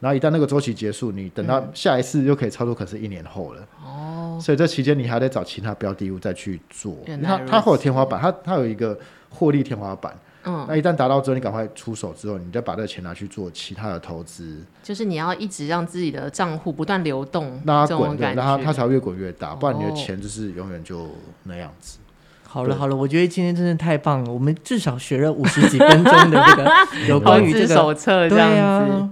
[0.00, 3.62] 然后一旦那个周期结束，你等到下一次又可以操作，可是一年后了。
[3.84, 6.96] 哦，所以这期间你还得找其他标的物再去做。
[7.24, 8.96] 它它会有天花板，它它有一个
[9.28, 10.16] 获利天花板。
[10.44, 14.64] 嗯，那一旦达到之后，你赶快出手之后，你再把这个钱拿去做其他的投资。
[14.84, 21.08] 就是你要一直让自己的账户不断流动，让它滚，让它它才会越滚越大，不然你的钱就是永远就
[21.42, 21.98] 那样子。
[22.44, 26.72] 好了好了，我觉得今天真的太棒了，我们至少学了五十几分钟的这个
[27.08, 29.08] 有关于这个手册这样子。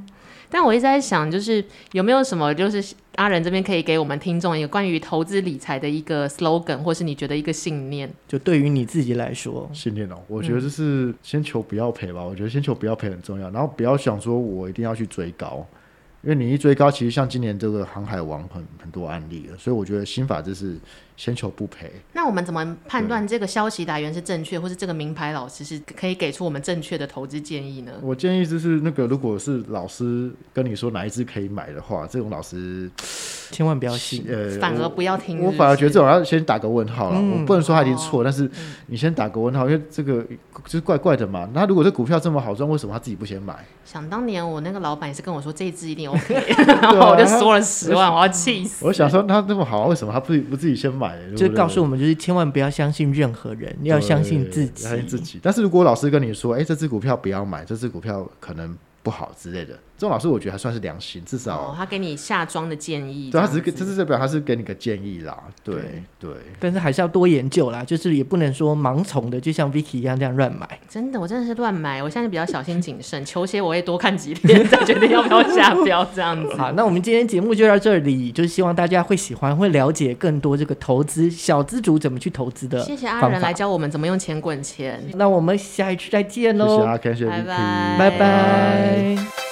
[0.49, 8.11] 但我一直在想，就是有没有什么，就是阿仁这边可以给我们听众一个关于投资理财的一个 slogan，或是你觉得一个信念？
[8.29, 12.21] 就对于你自己来说，信念哦，我觉得就是先求不要赔吧。
[12.21, 15.67] 嗯、我觉得先求不要赔很重要，然后不要想说我一定要去追高，
[16.23, 20.77] 因为你一追高，其实像今年这个航海王很很多案例了，所以我觉得心法就是。
[21.17, 21.91] 先求不赔。
[22.13, 27.93] 那我们怎么判断这个消息来源是正确，或是这个名牌老师是可以给出我们正确的投资建议呢？
[28.03, 32.91] 我建议就是那个，如果是老师跟你说哪一支可以买的话，这种老师
[33.51, 35.41] 千万不要信，呃，反而不要听。
[35.43, 37.19] 我反而觉得这种要先打个问号了。
[37.19, 38.51] 嗯、我不能说他已经错，哦、但是
[38.87, 40.23] 你先打个问号，因为这个
[40.65, 41.49] 就是怪怪的嘛。
[41.55, 43.57] 那如果这股票这么好赚，为什么他自己不先买？
[43.85, 48.85] 想当年我那个老板也是跟我说这一支一定 OK， 然后我就说了十万，我要气死。
[48.85, 51.06] 我想说他那么好，为什么他不不自己先买？
[51.37, 54.83] 就告诉我们，就是千万不要相信任何人，要相信自己。
[54.85, 55.39] 相信自己。
[55.43, 63.31] 但是如果老师跟你说，哎，这只股票不要买，这只股票可能不好之类的，这种老师我觉得还算是良心，至少、哦、他给你下庄的建议。
[63.31, 65.37] 对，他只是给，这是代表他是给你个建议啦。
[65.65, 65.75] 对
[66.21, 66.31] 对，对，
[66.61, 70.79] 但是还是要多研究啦，就是也不能说盲从的，就像 Vicky 一样这样乱买。
[70.89, 76.55] 真的，我真的是乱买，我现在比较小心谨慎， 球鞋我会多看几天再决定要不要下标这样子。
[76.57, 82.79] 好，那我们今天节目就到这里，就是希望大家会喜欢，会了解更多这个投资小资主怎么去投资的。
[82.85, 85.03] 谢谢阿仁来教我们怎么用钱滚钱。
[85.15, 88.11] 那我们下一次再见喽，谢谢阿 Ken，谢谢 Vicky，拜拜。
[88.11, 89.46] 拜拜。